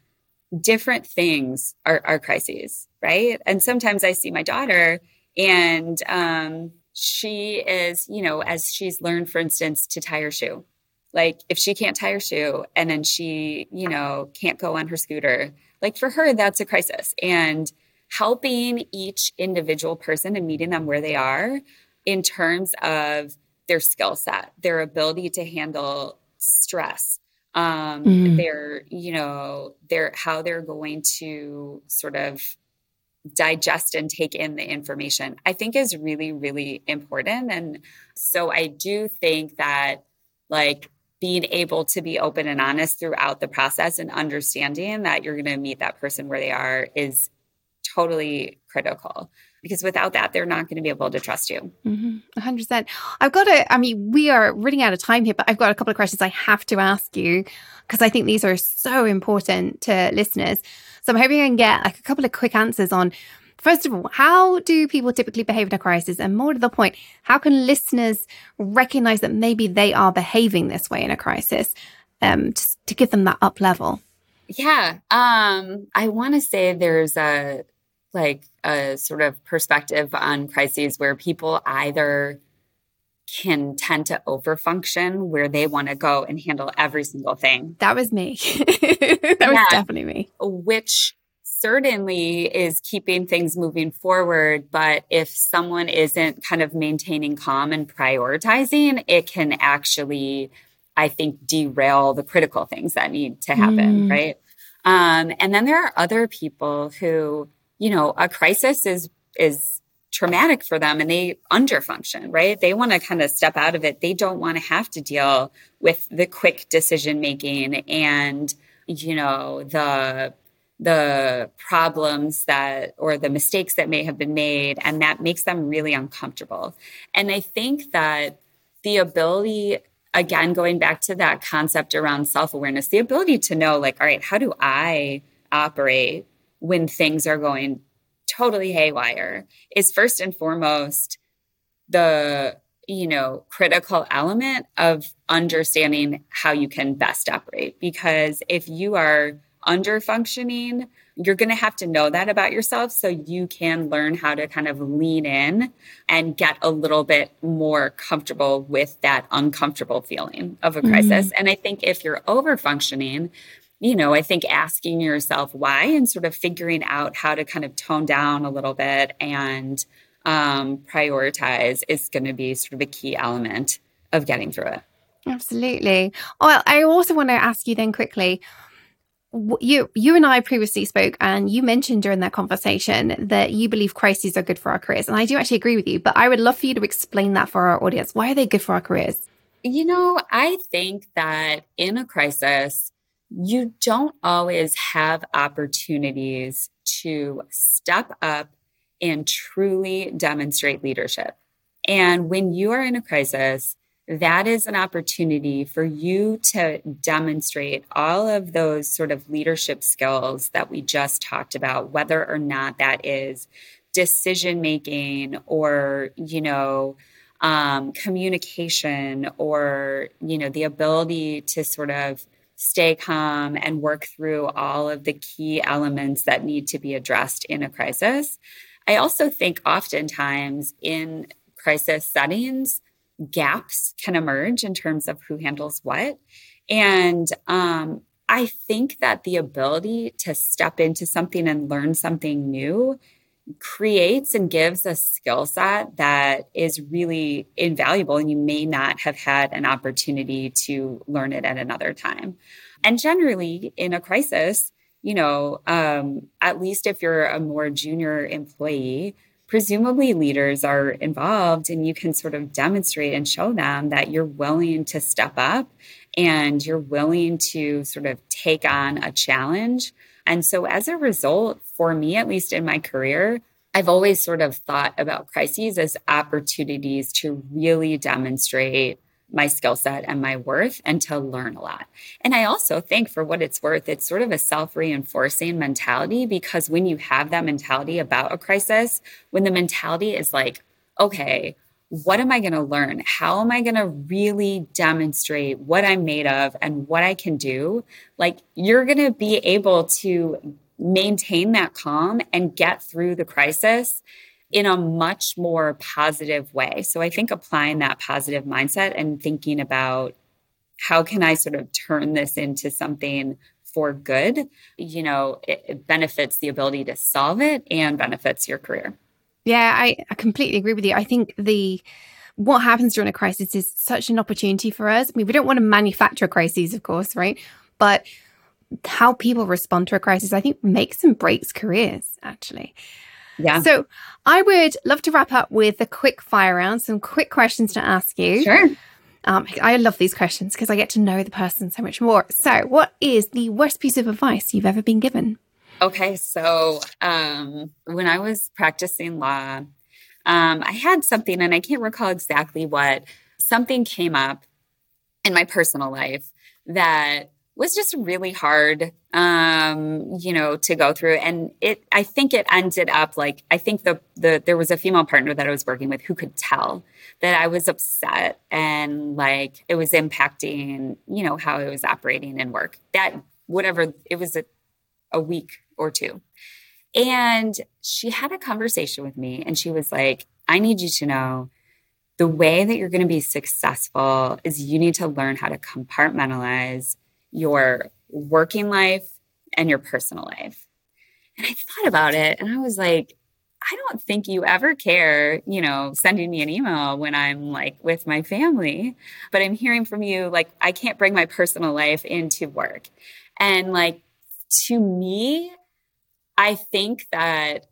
different 0.60 1.08
things 1.08 1.76
are, 1.86 2.02
are 2.04 2.20
crises, 2.20 2.88
right? 3.02 3.40
And 3.46 3.64
sometimes 3.64 4.04
I 4.04 4.12
see 4.12 4.32
my 4.32 4.44
daughter 4.44 5.00
and 5.38 5.98
um, 6.08 6.72
she 6.94 7.56
is, 7.56 8.08
you 8.10 8.22
know, 8.22 8.42
as 8.42 8.66
she's 8.72 9.02
learned, 9.02 9.30
for 9.30 9.40
instance, 9.40 9.88
to 9.88 10.02
tie 10.02 10.22
her 10.22 10.32
shoe. 10.32 10.66
Like 11.14 11.40
if 11.50 11.58
she 11.58 11.74
can't 11.74 11.96
tie 11.96 12.12
her 12.12 12.20
shoe 12.20 12.66
and 12.76 12.90
then 12.90 13.04
she, 13.04 13.68
you 13.72 13.90
know, 13.90 14.30
can't 14.34 14.60
go 14.60 14.78
on 14.78 14.88
her 14.90 14.98
scooter, 14.98 15.54
like 15.82 15.98
for 15.98 16.10
her, 16.10 16.34
that's 16.34 16.60
a 16.60 16.66
crisis. 16.66 17.16
And 17.22 17.72
helping 18.18 18.86
each 18.92 19.34
individual 19.38 19.96
person 19.96 20.36
and 20.36 20.46
meeting 20.46 20.70
them 20.70 20.86
where 20.86 21.02
they 21.02 21.16
are 21.16 21.62
in 22.06 22.22
terms 22.22 22.74
of 22.82 23.36
their 23.68 23.80
skill 23.80 24.16
set, 24.16 24.52
their 24.62 24.82
ability 24.82 25.30
to 25.30 25.46
handle 25.46 26.18
stress, 26.42 27.20
um, 27.54 28.04
mm. 28.04 28.38
their 28.38 28.84
you 28.90 29.14
know 29.14 29.76
their 29.90 30.12
how 30.16 30.42
they're 30.42 30.62
going 30.62 31.04
to 31.20 31.82
sort 31.88 32.16
of 32.16 32.56
digest 33.36 33.94
and 33.94 34.10
take 34.10 34.34
in 34.34 34.56
the 34.56 34.64
information 34.64 35.36
i 35.46 35.54
think 35.54 35.76
is 35.76 35.96
really 35.96 36.32
really 36.34 36.82
important. 36.88 37.52
And 37.52 37.80
so 38.16 38.52
i 38.52 38.68
do 38.68 39.08
think 39.08 39.58
that 39.58 40.04
like 40.50 40.90
being 41.20 41.46
able 41.52 41.86
to 41.86 42.02
be 42.02 42.20
open 42.20 42.48
and 42.48 42.60
honest 42.60 43.00
throughout 43.00 43.40
the 43.40 43.48
process 43.48 44.00
and 44.00 44.10
understanding 44.10 45.04
that 45.04 45.24
you're 45.24 45.36
going 45.36 45.46
to 45.46 45.58
meet 45.58 45.80
that 45.80 46.00
person 46.00 46.28
where 46.28 46.40
they 46.40 46.52
are 46.52 46.90
is 46.96 47.30
totally 47.96 48.60
critical 48.68 49.30
because 49.62 49.84
without 49.84 50.14
that 50.14 50.34
they're 50.34 50.46
not 50.46 50.68
going 50.68 50.78
to 50.78 50.82
be 50.82 50.90
able 50.90 51.10
to 51.10 51.20
trust 51.20 51.50
you 51.50 51.72
mm-hmm. 51.86 52.18
100% 52.40 52.86
i've 53.20 53.32
got 53.32 53.44
to 53.46 53.74
i 53.74 53.78
mean 53.78 54.12
we 54.12 54.30
are 54.30 54.54
running 54.54 54.82
out 54.82 54.94
of 54.94 55.00
time 55.00 55.26
here 55.26 55.34
but 55.34 55.50
i've 55.50 55.58
got 55.58 55.72
a 55.72 55.76
couple 55.76 55.92
of 55.92 55.96
questions 55.96 56.22
i 56.22 56.30
have 56.30 56.66
to 56.66 56.80
ask 56.80 57.16
you 57.16 57.44
because 57.88 58.02
i 58.02 58.10
think 58.10 58.26
these 58.26 58.44
are 58.44 58.58
so 58.58 59.06
important 59.06 59.82
to 59.82 60.12
listeners 60.14 60.60
so 61.02 61.14
i'm 61.14 61.20
hoping 61.20 61.42
i 61.42 61.48
can 61.48 61.56
get 61.56 61.84
like 61.84 62.00
a 62.00 62.04
couple 62.04 62.26
of 62.26 62.32
quick 62.32 62.56
answers 62.56 62.92
on 62.92 63.12
First 63.62 63.86
of 63.86 63.94
all, 63.94 64.10
how 64.12 64.60
do 64.62 64.88
people 64.88 65.14
typically 65.14 65.44
behave 65.44 65.68
in 65.68 65.74
a 65.76 65.78
crisis? 65.78 66.20
And 66.20 66.36
more 66.36 66.52
to 66.52 66.58
the 66.58 66.68
point, 66.68 66.96
how 67.22 67.38
can 67.38 67.68
listeners 67.68 68.26
recognize 68.58 69.22
that 69.22 69.32
maybe 69.32 69.68
they 69.68 69.94
are 69.94 70.12
behaving 70.12 70.68
this 70.68 70.90
way 70.90 71.04
in 71.04 71.12
a 71.12 71.16
crisis 71.16 71.76
um, 72.24 72.54
to, 72.54 72.68
to 72.88 72.96
give 72.96 73.12
them 73.12 73.26
that 73.26 73.38
up 73.40 73.62
level? 73.62 74.02
Yeah. 74.48 74.98
Um, 75.12 75.88
I 75.94 76.08
want 76.08 76.34
to 76.34 76.42
say 76.42 76.74
there's 76.74 77.16
a 77.16 77.64
like 78.14 78.44
a 78.64 78.98
sort 78.98 79.22
of 79.22 79.44
perspective 79.46 80.14
on 80.14 80.48
crises 80.48 80.98
where 80.98 81.16
people 81.16 81.62
either 81.66 82.40
can 83.28 83.76
tend 83.76 84.06
to 84.08 84.22
overfunction 84.28 85.28
where 85.28 85.48
they 85.48 85.68
want 85.68 85.88
to 85.88 85.96
go 85.96 86.24
and 86.24 86.40
handle 86.40 86.72
every 86.78 87.04
single 87.04 87.36
thing. 87.36 87.76
That 87.80 87.96
was 87.96 88.12
me. 88.12 88.36
that 88.58 89.38
yeah. 89.40 89.52
was 89.52 89.68
definitely 89.70 90.04
me. 90.04 90.30
Which 90.40 91.16
certainly 91.44 92.46
is 92.46 92.82
keeping 92.82 93.28
things 93.28 93.56
moving 93.56 93.92
forward. 93.92 94.70
But 94.72 95.06
if 95.10 95.30
someone 95.30 95.88
isn't 95.88 96.44
kind 96.44 96.62
of 96.62 96.74
maintaining 96.74 97.36
calm 97.36 97.72
and 97.72 97.88
prioritizing, 97.88 99.04
it 99.08 99.28
can 99.28 99.54
actually, 99.60 100.52
I 100.98 101.08
think, 101.08 101.46
derail 101.46 102.14
the 102.14 102.24
critical 102.24 102.66
things 102.66 102.96
that 102.96 103.12
need 103.12 103.42
to 103.44 103.56
happen. 103.56 104.08
Mm. 104.08 104.12
Right. 104.12 104.38
Um, 104.84 105.32
and 105.40 105.54
then 105.54 105.66
there 105.66 105.84
are 105.86 105.94
other 105.96 106.28
people 106.28 106.90
who, 106.90 107.48
you 107.82 107.90
know, 107.90 108.14
a 108.16 108.30
crisis 108.30 108.86
is, 108.86 109.10
is 109.40 109.82
traumatic 110.12 110.64
for 110.64 110.78
them 110.78 111.02
and 111.02 111.10
they 111.10 111.40
underfunction, 111.52 112.28
right? 112.32 112.62
They 112.62 112.76
want 112.76 112.92
to 112.92 113.00
kind 113.00 113.24
of 113.24 113.32
step 113.32 113.58
out 113.58 113.74
of 113.74 113.84
it. 113.84 114.02
They 114.02 114.14
don't 114.14 114.40
want 114.40 114.58
to 114.58 114.64
have 114.64 114.88
to 114.92 115.02
deal 115.02 115.52
with 115.80 116.08
the 116.12 116.28
quick 116.28 116.68
decision 116.70 117.20
making 117.22 117.90
and, 117.90 118.54
you 118.86 119.16
know, 119.16 119.64
the 119.64 120.36
the 120.80 121.50
problems 121.58 122.46
that 122.46 122.94
or 122.98 123.18
the 123.18 123.30
mistakes 123.30 123.76
that 123.76 123.90
may 123.90 124.04
have 124.04 124.18
been 124.18 124.34
made 124.34 124.78
and 124.84 125.02
that 125.02 125.22
makes 125.22 125.44
them 125.44 125.70
really 125.70 125.94
uncomfortable 125.94 126.76
and 127.14 127.30
i 127.30 127.40
think 127.40 127.92
that 127.92 128.40
the 128.82 128.98
ability 128.98 129.78
again 130.16 130.54
going 130.54 130.80
back 130.80 131.00
to 131.00 131.14
that 131.14 131.40
concept 131.40 131.94
around 131.94 132.26
self-awareness 132.26 132.88
the 132.88 132.98
ability 132.98 133.38
to 133.38 133.54
know 133.54 133.78
like 133.78 133.96
all 134.02 134.08
right 134.08 134.24
how 134.24 134.40
do 134.40 134.52
i 134.60 135.22
operate 135.52 136.26
when 136.62 136.88
things 136.88 137.26
are 137.28 137.38
going 137.38 137.82
totally 138.28 138.72
haywire 138.72 139.46
is 139.76 139.92
first 139.92 140.22
and 140.22 140.36
foremost 140.36 141.18
the 141.90 142.56
you 142.88 143.08
know 143.08 143.44
critical 143.50 144.06
element 144.10 144.66
of 144.78 145.14
understanding 145.28 146.24
how 146.30 146.52
you 146.52 146.70
can 146.70 146.94
best 146.94 147.28
operate 147.28 147.80
because 147.80 148.42
if 148.48 148.70
you 148.70 148.96
are 148.96 149.42
under 149.64 150.00
functioning, 150.00 150.88
you're 151.16 151.36
going 151.36 151.50
to 151.50 151.56
have 151.56 151.76
to 151.76 151.88
know 151.88 152.10
that 152.10 152.30
about 152.30 152.52
yourself 152.52 152.92
so 152.92 153.08
you 153.08 153.48
can 153.48 153.90
learn 153.90 154.16
how 154.16 154.34
to 154.34 154.48
kind 154.48 154.68
of 154.68 154.80
lean 154.80 155.26
in 155.26 155.72
and 156.10 156.36
get 156.36 156.58
a 156.62 156.72
little 156.72 157.04
bit 157.04 157.32
more 157.42 157.92
comfortable 157.92 158.64
with 158.64 159.00
that 159.02 159.26
uncomfortable 159.30 160.02
feeling 160.02 160.58
of 160.64 160.78
a 160.78 160.82
crisis. 160.82 161.28
Mm-hmm. 161.28 161.36
And 161.38 161.50
I 161.50 161.56
think 161.56 161.82
if 161.84 162.04
you're 162.04 162.22
over 162.28 162.58
functioning, 162.58 163.30
you 163.82 163.96
know, 163.96 164.14
I 164.14 164.22
think 164.22 164.46
asking 164.46 165.02
yourself 165.02 165.56
why 165.56 165.86
and 165.86 166.08
sort 166.08 166.24
of 166.24 166.36
figuring 166.36 166.84
out 166.84 167.16
how 167.16 167.34
to 167.34 167.44
kind 167.44 167.66
of 167.66 167.76
tone 167.76 168.06
down 168.06 168.46
a 168.46 168.52
little 168.52 168.76
bit 168.76 169.16
and 169.20 169.84
um, 170.24 170.78
prioritize 170.78 171.82
is 171.88 172.08
going 172.08 172.26
to 172.26 172.34
be 172.34 172.54
sort 172.54 172.74
of 172.74 172.82
a 172.82 172.86
key 172.86 173.16
element 173.16 173.80
of 174.14 174.28
getting 174.28 174.52
through 174.52 174.68
it. 174.68 174.82
Absolutely. 175.26 176.14
Well, 176.40 176.62
I 176.68 176.84
also 176.84 177.16
want 177.16 177.30
to 177.30 177.34
ask 177.34 177.68
you 177.68 177.74
then 177.74 177.92
quickly 177.92 178.42
you 179.62 179.90
you 179.96 180.16
and 180.16 180.26
I 180.26 180.42
previously 180.42 180.84
spoke, 180.86 181.16
and 181.22 181.50
you 181.50 181.64
mentioned 181.64 182.04
during 182.04 182.20
that 182.20 182.34
conversation 182.34 183.16
that 183.18 183.52
you 183.52 183.70
believe 183.70 183.94
crises 183.94 184.36
are 184.36 184.42
good 184.42 184.60
for 184.60 184.72
our 184.72 184.80
careers, 184.80 185.08
and 185.08 185.16
I 185.16 185.26
do 185.26 185.38
actually 185.38 185.58
agree 185.58 185.78
with 185.78 185.88
you. 185.88 186.00
But 186.00 186.18
I 186.18 186.28
would 186.28 186.40
love 186.40 186.58
for 186.58 186.66
you 186.66 186.74
to 186.74 186.84
explain 186.84 187.34
that 187.34 187.50
for 187.50 187.68
our 187.68 187.82
audience. 187.82 188.14
Why 188.14 188.32
are 188.32 188.36
they 188.36 188.46
good 188.46 188.62
for 188.62 188.74
our 188.74 188.82
careers? 188.82 189.26
You 189.64 189.86
know, 189.86 190.20
I 190.30 190.58
think 190.70 191.08
that 191.16 191.62
in 191.78 191.98
a 191.98 192.06
crisis, 192.06 192.91
you 193.34 193.74
don't 193.82 194.16
always 194.24 194.76
have 194.76 195.24
opportunities 195.34 196.70
to 196.86 197.44
step 197.50 198.12
up 198.22 198.50
and 199.02 199.28
truly 199.28 200.12
demonstrate 200.16 200.84
leadership. 200.84 201.38
And 201.88 202.30
when 202.30 202.54
you 202.54 202.72
are 202.72 202.84
in 202.84 202.96
a 202.96 203.02
crisis, 203.02 203.76
that 204.08 204.48
is 204.48 204.66
an 204.66 204.76
opportunity 204.76 205.64
for 205.64 205.84
you 205.84 206.38
to 206.44 206.80
demonstrate 206.80 207.86
all 207.94 208.28
of 208.28 208.52
those 208.52 208.90
sort 208.90 209.12
of 209.12 209.30
leadership 209.30 209.84
skills 209.84 210.50
that 210.50 210.70
we 210.70 210.82
just 210.82 211.22
talked 211.22 211.56
about, 211.56 211.92
whether 211.92 212.28
or 212.28 212.38
not 212.38 212.78
that 212.80 213.06
is 213.06 213.48
decision 213.94 214.62
making 214.62 215.38
or, 215.46 216.10
you 216.16 216.42
know, 216.42 216.98
um, 217.40 217.92
communication 217.94 219.30
or, 219.38 220.10
you 220.20 220.38
know, 220.38 220.50
the 220.50 220.64
ability 220.64 221.42
to 221.42 221.64
sort 221.64 221.90
of 221.90 222.26
stay 222.62 222.94
calm 222.94 223.58
and 223.60 223.82
work 223.82 224.06
through 224.06 224.46
all 224.46 224.88
of 224.88 225.04
the 225.04 225.14
key 225.14 225.60
elements 225.64 226.22
that 226.24 226.44
need 226.44 226.68
to 226.68 226.78
be 226.78 226.94
addressed 226.94 227.44
in 227.46 227.64
a 227.64 227.70
crisis. 227.70 228.38
I 228.88 228.98
also 228.98 229.32
think 229.32 229.60
oftentimes 229.66 230.76
in 230.80 231.26
crisis 231.56 232.06
settings, 232.06 232.82
gaps 233.32 233.96
can 234.04 234.16
emerge 234.16 234.64
in 234.64 234.76
terms 234.76 235.08
of 235.08 235.20
who 235.28 235.38
handles 235.38 235.80
what. 235.84 236.20
And 236.70 237.28
um, 237.48 238.02
I 238.30 238.46
think 238.46 239.00
that 239.00 239.24
the 239.24 239.38
ability 239.38 240.12
to 240.20 240.36
step 240.36 240.80
into 240.80 241.08
something 241.08 241.48
and 241.48 241.68
learn 241.68 241.96
something 241.96 242.52
new 242.52 243.00
creates 243.60 244.36
and 244.36 244.50
gives 244.50 244.86
a 244.86 244.96
skill 244.96 245.46
set 245.46 245.98
that 245.98 246.50
is 246.54 246.80
really 246.80 247.48
invaluable 247.58 248.18
and 248.18 248.30
you 248.30 248.38
may 248.38 248.66
not 248.66 249.00
have 249.00 249.18
had 249.18 249.52
an 249.52 249.66
opportunity 249.66 250.50
to 250.50 251.04
learn 251.08 251.34
it 251.34 251.44
at 251.44 251.58
another 251.58 251.94
time 251.94 252.38
and 252.84 253.00
generally 253.00 253.74
in 253.76 253.94
a 253.94 254.00
crisis 254.00 254.72
you 255.02 255.14
know 255.14 255.60
um, 255.66 256.28
at 256.40 256.62
least 256.62 256.86
if 256.86 257.02
you're 257.02 257.26
a 257.26 257.40
more 257.40 257.70
junior 257.70 258.26
employee 258.26 259.16
presumably 259.52 260.14
leaders 260.14 260.64
are 260.64 260.92
involved 260.92 261.70
and 261.70 261.86
you 261.86 261.94
can 261.94 262.14
sort 262.14 262.34
of 262.34 262.54
demonstrate 262.54 263.14
and 263.14 263.28
show 263.28 263.52
them 263.52 263.90
that 263.90 264.10
you're 264.10 264.24
willing 264.24 264.86
to 264.86 265.02
step 265.02 265.34
up 265.36 265.70
and 266.16 266.66
you're 266.66 266.80
willing 266.80 267.38
to 267.38 267.84
sort 267.84 268.06
of 268.06 268.18
take 268.30 268.64
on 268.64 268.98
a 269.04 269.12
challenge. 269.12 269.92
And 270.32 270.46
so, 270.46 270.64
as 270.64 270.88
a 270.88 270.96
result, 270.96 271.60
for 271.76 271.94
me, 271.94 272.16
at 272.16 272.26
least 272.26 272.54
in 272.54 272.64
my 272.64 272.80
career, 272.80 273.42
I've 273.74 273.90
always 273.90 274.24
sort 274.24 274.42
of 274.42 274.56
thought 274.56 274.94
about 274.98 275.28
crises 275.28 275.78
as 275.78 275.98
opportunities 276.08 277.12
to 277.20 277.44
really 277.52 277.98
demonstrate 277.98 279.02
my 279.30 279.48
skill 279.48 279.76
set 279.76 280.06
and 280.08 280.22
my 280.22 280.38
worth 280.38 280.80
and 280.86 281.02
to 281.02 281.20
learn 281.20 281.58
a 281.58 281.62
lot. 281.62 281.86
And 282.22 282.34
I 282.34 282.46
also 282.46 282.80
think 282.80 283.10
for 283.10 283.26
what 283.26 283.42
it's 283.42 283.62
worth, 283.62 283.90
it's 283.90 284.08
sort 284.08 284.22
of 284.22 284.32
a 284.32 284.38
self 284.38 284.78
reinforcing 284.78 285.60
mentality 285.60 286.26
because 286.26 286.70
when 286.70 286.86
you 286.86 286.96
have 286.96 287.30
that 287.32 287.44
mentality 287.44 288.00
about 288.00 288.32
a 288.32 288.38
crisis, 288.38 289.02
when 289.32 289.44
the 289.44 289.52
mentality 289.52 290.16
is 290.16 290.32
like, 290.32 290.64
okay, 290.98 291.58
what 291.92 292.22
am 292.22 292.32
I 292.32 292.40
going 292.40 292.54
to 292.54 292.62
learn? 292.62 293.04
How 293.06 293.42
am 293.42 293.52
I 293.52 293.62
going 293.62 293.76
to 293.76 293.86
really 293.86 294.66
demonstrate 294.74 295.60
what 295.60 295.84
I'm 295.84 296.06
made 296.06 296.26
of 296.26 296.56
and 296.62 296.88
what 296.88 297.04
I 297.04 297.16
can 297.16 297.36
do? 297.36 297.84
Like, 298.18 298.38
you're 298.56 298.86
going 298.86 298.98
to 299.00 299.12
be 299.12 299.38
able 299.40 299.84
to 299.86 300.56
maintain 300.80 301.52
that 301.52 301.74
calm 301.74 302.22
and 302.32 302.56
get 302.56 302.82
through 302.82 303.16
the 303.16 303.26
crisis 303.26 304.02
in 304.52 304.66
a 304.66 304.78
much 304.78 305.38
more 305.38 305.74
positive 305.74 306.54
way. 306.54 306.82
So 306.82 307.02
I 307.02 307.10
think 307.10 307.30
applying 307.30 307.80
that 307.80 308.00
positive 308.00 308.46
mindset 308.46 308.94
and 308.96 309.22
thinking 309.22 309.60
about 309.60 310.16
how 310.80 311.04
can 311.04 311.24
I 311.24 311.34
sort 311.34 311.56
of 311.56 311.74
turn 311.74 312.14
this 312.14 312.38
into 312.38 312.72
something 312.72 313.38
for 313.66 313.92
good, 313.92 314.48
you 314.78 315.04
know, 315.04 315.42
it, 315.46 315.64
it 315.68 315.88
benefits 315.88 316.38
the 316.38 316.48
ability 316.48 316.86
to 316.86 316.96
solve 316.96 317.42
it 317.42 317.68
and 317.70 317.98
benefits 317.98 318.48
your 318.48 318.60
career. 318.60 318.98
Yeah, 319.46 319.74
I, 319.76 319.98
I 320.10 320.16
completely 320.16 320.58
agree 320.58 320.74
with 320.74 320.86
you. 320.86 320.94
I 320.94 321.04
think 321.04 321.34
the 321.38 321.82
what 322.36 322.60
happens 322.60 322.96
during 322.96 323.08
a 323.08 323.14
crisis 323.14 323.56
is 323.56 323.72
such 323.76 324.10
an 324.10 324.18
opportunity 324.18 324.72
for 324.72 324.88
us. 324.88 325.10
I 325.10 325.14
mean, 325.16 325.28
we 325.28 325.34
don't 325.34 325.46
want 325.46 325.58
to 325.58 325.62
manufacture 325.62 326.28
crises, 326.28 326.74
of 326.74 326.84
course, 326.84 327.16
right? 327.16 327.38
But 327.78 328.06
how 328.86 329.14
people 329.14 329.46
respond 329.46 329.88
to 329.90 329.96
a 329.96 330.00
crisis, 330.00 330.34
I 330.34 330.42
think, 330.42 330.64
makes 330.64 331.04
and 331.04 331.18
breaks 331.18 331.52
careers, 331.52 332.18
actually. 332.24 332.74
Yeah. 333.38 333.62
So 333.62 333.86
I 334.26 334.42
would 334.42 334.78
love 334.86 335.02
to 335.04 335.12
wrap 335.12 335.32
up 335.32 335.52
with 335.52 335.82
a 335.82 335.86
quick 335.86 336.22
fire 336.22 336.56
round, 336.56 336.82
some 336.82 337.00
quick 337.00 337.30
questions 337.30 337.74
to 337.74 337.84
ask 337.84 338.18
you. 338.18 338.44
Sure. 338.44 338.70
Um, 339.24 339.48
I 339.62 339.78
love 339.78 339.98
these 339.98 340.14
questions 340.14 340.54
because 340.54 340.70
I 340.70 340.76
get 340.76 340.90
to 340.92 341.00
know 341.00 341.24
the 341.24 341.30
person 341.30 341.70
so 341.70 341.84
much 341.84 342.02
more. 342.02 342.26
So, 342.30 342.66
what 342.66 342.94
is 343.00 343.30
the 343.30 343.50
worst 343.50 343.80
piece 343.80 343.98
of 343.98 344.08
advice 344.08 344.54
you've 344.54 344.66
ever 344.66 344.82
been 344.82 345.00
given? 345.00 345.38
Okay, 345.82 346.16
so 346.16 346.80
um, 347.02 347.72
when 347.86 348.06
I 348.08 348.20
was 348.20 348.52
practicing 348.56 349.18
law, 349.18 349.58
um, 350.26 350.64
I 350.64 350.74
had 350.74 351.04
something, 351.04 351.42
and 351.42 351.54
I 351.56 351.60
can't 351.60 351.82
recall 351.82 352.10
exactly 352.10 352.66
what. 352.66 353.04
Something 353.40 353.84
came 353.84 354.16
up 354.16 354.46
in 355.24 355.34
my 355.34 355.46
personal 355.46 355.92
life 355.92 356.32
that 356.68 357.32
was 357.56 357.76
just 357.76 357.94
really 357.98 358.32
hard 358.32 358.92
um 359.14 360.16
you 360.20 360.32
know 360.32 360.56
to 360.56 360.76
go 360.76 360.94
through 360.94 361.16
and 361.16 361.52
it 361.60 361.84
i 361.92 362.02
think 362.02 362.34
it 362.34 362.48
ended 362.50 362.90
up 362.90 363.18
like 363.18 363.44
i 363.52 363.58
think 363.58 363.84
the 363.84 364.00
the 364.16 364.42
there 364.46 364.56
was 364.58 364.72
a 364.72 364.78
female 364.78 365.04
partner 365.04 365.34
that 365.34 365.48
i 365.48 365.52
was 365.52 365.66
working 365.66 365.90
with 365.90 366.02
who 366.02 366.16
could 366.16 366.36
tell 366.38 366.84
that 367.20 367.40
i 367.40 367.48
was 367.48 367.68
upset 367.68 368.40
and 368.50 369.18
like 369.18 369.66
it 369.68 369.76
was 369.76 369.92
impacting 369.92 370.96
you 371.08 371.24
know 371.24 371.36
how 371.36 371.58
i 371.58 371.68
was 371.68 371.84
operating 371.84 372.40
in 372.40 372.52
work 372.52 372.78
that 372.94 373.14
whatever 373.48 373.94
it 374.06 374.16
was 374.16 374.36
a, 374.36 374.46
a 375.12 375.20
week 375.20 375.60
or 375.82 375.92
two 375.92 376.22
and 376.94 377.56
she 377.82 378.10
had 378.10 378.32
a 378.32 378.38
conversation 378.38 379.04
with 379.04 379.18
me 379.18 379.44
and 379.46 379.58
she 379.58 379.72
was 379.72 379.92
like 379.92 380.26
i 380.48 380.60
need 380.60 380.80
you 380.82 380.90
to 380.90 381.06
know 381.06 381.50
the 382.22 382.28
way 382.28 382.64
that 382.64 382.78
you're 382.78 382.88
going 382.90 383.02
to 383.02 383.08
be 383.08 383.20
successful 383.20 384.40
is 384.44 384.62
you 384.62 384.78
need 384.78 384.94
to 384.94 385.08
learn 385.08 385.36
how 385.36 385.48
to 385.48 385.58
compartmentalize 385.58 386.96
your 387.32 387.90
working 388.10 388.70
life 388.70 389.10
and 389.58 389.70
your 389.70 389.80
personal 389.80 390.26
life. 390.26 390.68
And 391.36 391.48
I 391.48 391.54
thought 391.54 391.88
about 391.88 392.14
it 392.14 392.40
and 392.40 392.52
I 392.52 392.58
was 392.58 392.78
like, 392.78 393.18
I 393.64 393.76
don't 393.76 394.00
think 394.00 394.28
you 394.28 394.46
ever 394.46 394.76
care, 394.76 395.42
you 395.48 395.62
know, 395.62 395.94
sending 395.96 396.30
me 396.30 396.44
an 396.44 396.50
email 396.50 396.96
when 396.96 397.16
I'm 397.16 397.52
like 397.52 397.78
with 397.84 398.06
my 398.06 398.22
family, 398.22 398.96
but 399.32 399.42
I'm 399.42 399.56
hearing 399.56 399.84
from 399.84 400.04
you 400.04 400.28
like 400.28 400.52
I 400.62 400.74
can't 400.74 401.00
bring 401.00 401.16
my 401.16 401.26
personal 401.26 401.74
life 401.74 402.06
into 402.06 402.50
work. 402.50 402.90
And 403.40 403.74
like 403.74 404.02
to 404.68 404.80
me, 404.80 405.52
I 406.42 406.56
think 406.56 407.06
that 407.12 407.68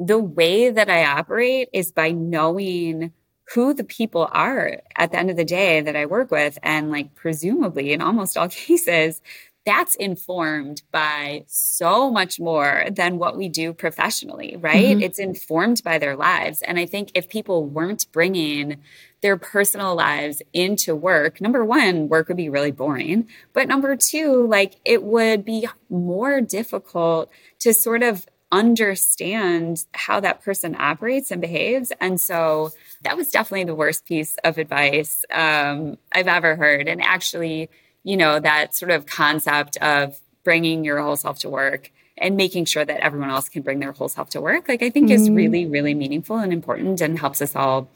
the 0.00 0.18
way 0.18 0.68
that 0.68 0.90
I 0.90 1.04
operate 1.04 1.68
is 1.72 1.92
by 1.92 2.10
knowing 2.10 3.12
who 3.54 3.72
the 3.72 3.84
people 3.84 4.28
are 4.32 4.82
at 4.96 5.12
the 5.12 5.18
end 5.18 5.30
of 5.30 5.36
the 5.36 5.44
day 5.44 5.80
that 5.80 5.94
I 5.94 6.06
work 6.06 6.32
with. 6.32 6.58
And 6.64 6.90
like, 6.90 7.14
presumably, 7.14 7.92
in 7.92 8.02
almost 8.02 8.36
all 8.36 8.48
cases, 8.66 9.22
that's 9.66 9.94
informed 9.96 10.82
by 10.90 11.44
so 11.46 12.10
much 12.10 12.40
more 12.40 12.86
than 12.90 13.18
what 13.18 13.36
we 13.36 13.48
do 13.48 13.72
professionally, 13.72 14.56
right? 14.58 14.96
Mm-hmm. 14.96 15.02
It's 15.02 15.18
informed 15.18 15.82
by 15.84 15.98
their 15.98 16.16
lives. 16.16 16.62
And 16.62 16.78
I 16.78 16.86
think 16.86 17.10
if 17.14 17.28
people 17.28 17.66
weren't 17.66 18.06
bringing 18.10 18.78
their 19.20 19.36
personal 19.36 19.94
lives 19.94 20.40
into 20.54 20.96
work, 20.96 21.40
number 21.40 21.62
one, 21.64 22.08
work 22.08 22.28
would 22.28 22.38
be 22.38 22.48
really 22.48 22.70
boring. 22.70 23.28
But 23.52 23.68
number 23.68 23.96
two, 23.96 24.46
like 24.46 24.76
it 24.84 25.02
would 25.02 25.44
be 25.44 25.68
more 25.90 26.40
difficult 26.40 27.30
to 27.58 27.74
sort 27.74 28.02
of 28.02 28.26
understand 28.52 29.84
how 29.92 30.20
that 30.20 30.42
person 30.42 30.74
operates 30.78 31.30
and 31.30 31.40
behaves. 31.40 31.92
And 32.00 32.20
so 32.20 32.70
that 33.02 33.16
was 33.16 33.28
definitely 33.28 33.64
the 33.64 33.74
worst 33.74 34.06
piece 34.06 34.36
of 34.42 34.58
advice 34.58 35.24
um, 35.30 35.98
I've 36.12 36.26
ever 36.26 36.56
heard. 36.56 36.88
And 36.88 37.00
actually, 37.02 37.70
you 38.02 38.16
know, 38.16 38.40
that 38.40 38.74
sort 38.74 38.90
of 38.90 39.06
concept 39.06 39.76
of 39.78 40.20
bringing 40.44 40.84
your 40.84 41.00
whole 41.00 41.16
self 41.16 41.38
to 41.40 41.48
work 41.48 41.90
and 42.18 42.36
making 42.36 42.66
sure 42.66 42.84
that 42.84 43.00
everyone 43.00 43.30
else 43.30 43.48
can 43.48 43.62
bring 43.62 43.80
their 43.80 43.92
whole 43.92 44.08
self 44.08 44.30
to 44.30 44.40
work, 44.40 44.68
like 44.68 44.82
I 44.82 44.90
think 44.90 45.08
mm. 45.08 45.14
is 45.14 45.30
really, 45.30 45.66
really 45.66 45.94
meaningful 45.94 46.38
and 46.38 46.52
important 46.52 47.00
and 47.00 47.18
helps 47.18 47.40
us 47.40 47.56
all 47.56 47.88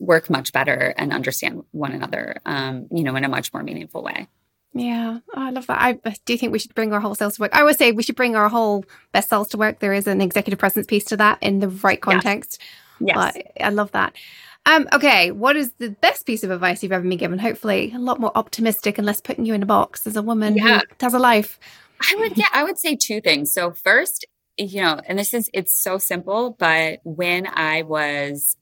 work 0.00 0.28
much 0.28 0.52
better 0.52 0.92
and 0.96 1.12
understand 1.12 1.64
one 1.70 1.92
another, 1.92 2.40
um, 2.44 2.86
you 2.90 3.04
know, 3.04 3.14
in 3.16 3.24
a 3.24 3.28
much 3.28 3.52
more 3.52 3.62
meaningful 3.62 4.02
way. 4.02 4.28
Yeah, 4.76 5.20
oh, 5.36 5.40
I 5.40 5.50
love 5.50 5.68
that. 5.68 5.80
I 5.80 6.16
do 6.24 6.36
think 6.36 6.52
we 6.52 6.58
should 6.58 6.74
bring 6.74 6.92
our 6.92 6.98
whole 6.98 7.14
selves 7.14 7.36
to 7.36 7.42
work. 7.42 7.54
I 7.54 7.60
always 7.60 7.78
say 7.78 7.92
we 7.92 8.02
should 8.02 8.16
bring 8.16 8.34
our 8.34 8.48
whole 8.48 8.84
best 9.12 9.28
selves 9.28 9.50
to 9.50 9.56
work. 9.56 9.78
There 9.78 9.92
is 9.92 10.08
an 10.08 10.20
executive 10.20 10.58
presence 10.58 10.86
piece 10.88 11.04
to 11.06 11.16
that 11.16 11.38
in 11.40 11.60
the 11.60 11.68
right 11.68 12.00
context. 12.00 12.60
Yes. 12.98 13.34
yes. 13.36 13.46
I 13.60 13.68
love 13.70 13.92
that. 13.92 14.14
Um, 14.66 14.88
okay, 14.92 15.30
what 15.30 15.56
is 15.56 15.72
the 15.78 15.90
best 15.90 16.24
piece 16.24 16.42
of 16.42 16.50
advice 16.50 16.82
you've 16.82 16.92
ever 16.92 17.06
been 17.06 17.18
given? 17.18 17.38
Hopefully, 17.38 17.92
a 17.94 17.98
lot 17.98 18.18
more 18.18 18.32
optimistic 18.34 18.96
and 18.96 19.06
less 19.06 19.20
putting 19.20 19.44
you 19.44 19.52
in 19.52 19.62
a 19.62 19.66
box 19.66 20.06
as 20.06 20.16
a 20.16 20.22
woman 20.22 20.56
yeah. 20.56 20.80
who 20.80 20.86
has 21.00 21.14
a 21.14 21.18
life. 21.18 21.58
I 22.00 22.16
would, 22.18 22.36
yeah, 22.36 22.48
I 22.52 22.64
would 22.64 22.78
say 22.78 22.96
two 22.96 23.20
things. 23.20 23.52
So, 23.52 23.72
first, 23.72 24.26
you 24.56 24.82
know, 24.82 25.00
and 25.06 25.18
this 25.18 25.34
is, 25.34 25.50
it's 25.52 25.74
so 25.74 25.98
simple, 25.98 26.56
but 26.58 27.00
when 27.04 27.46
I 27.46 27.82
was, 27.82 28.56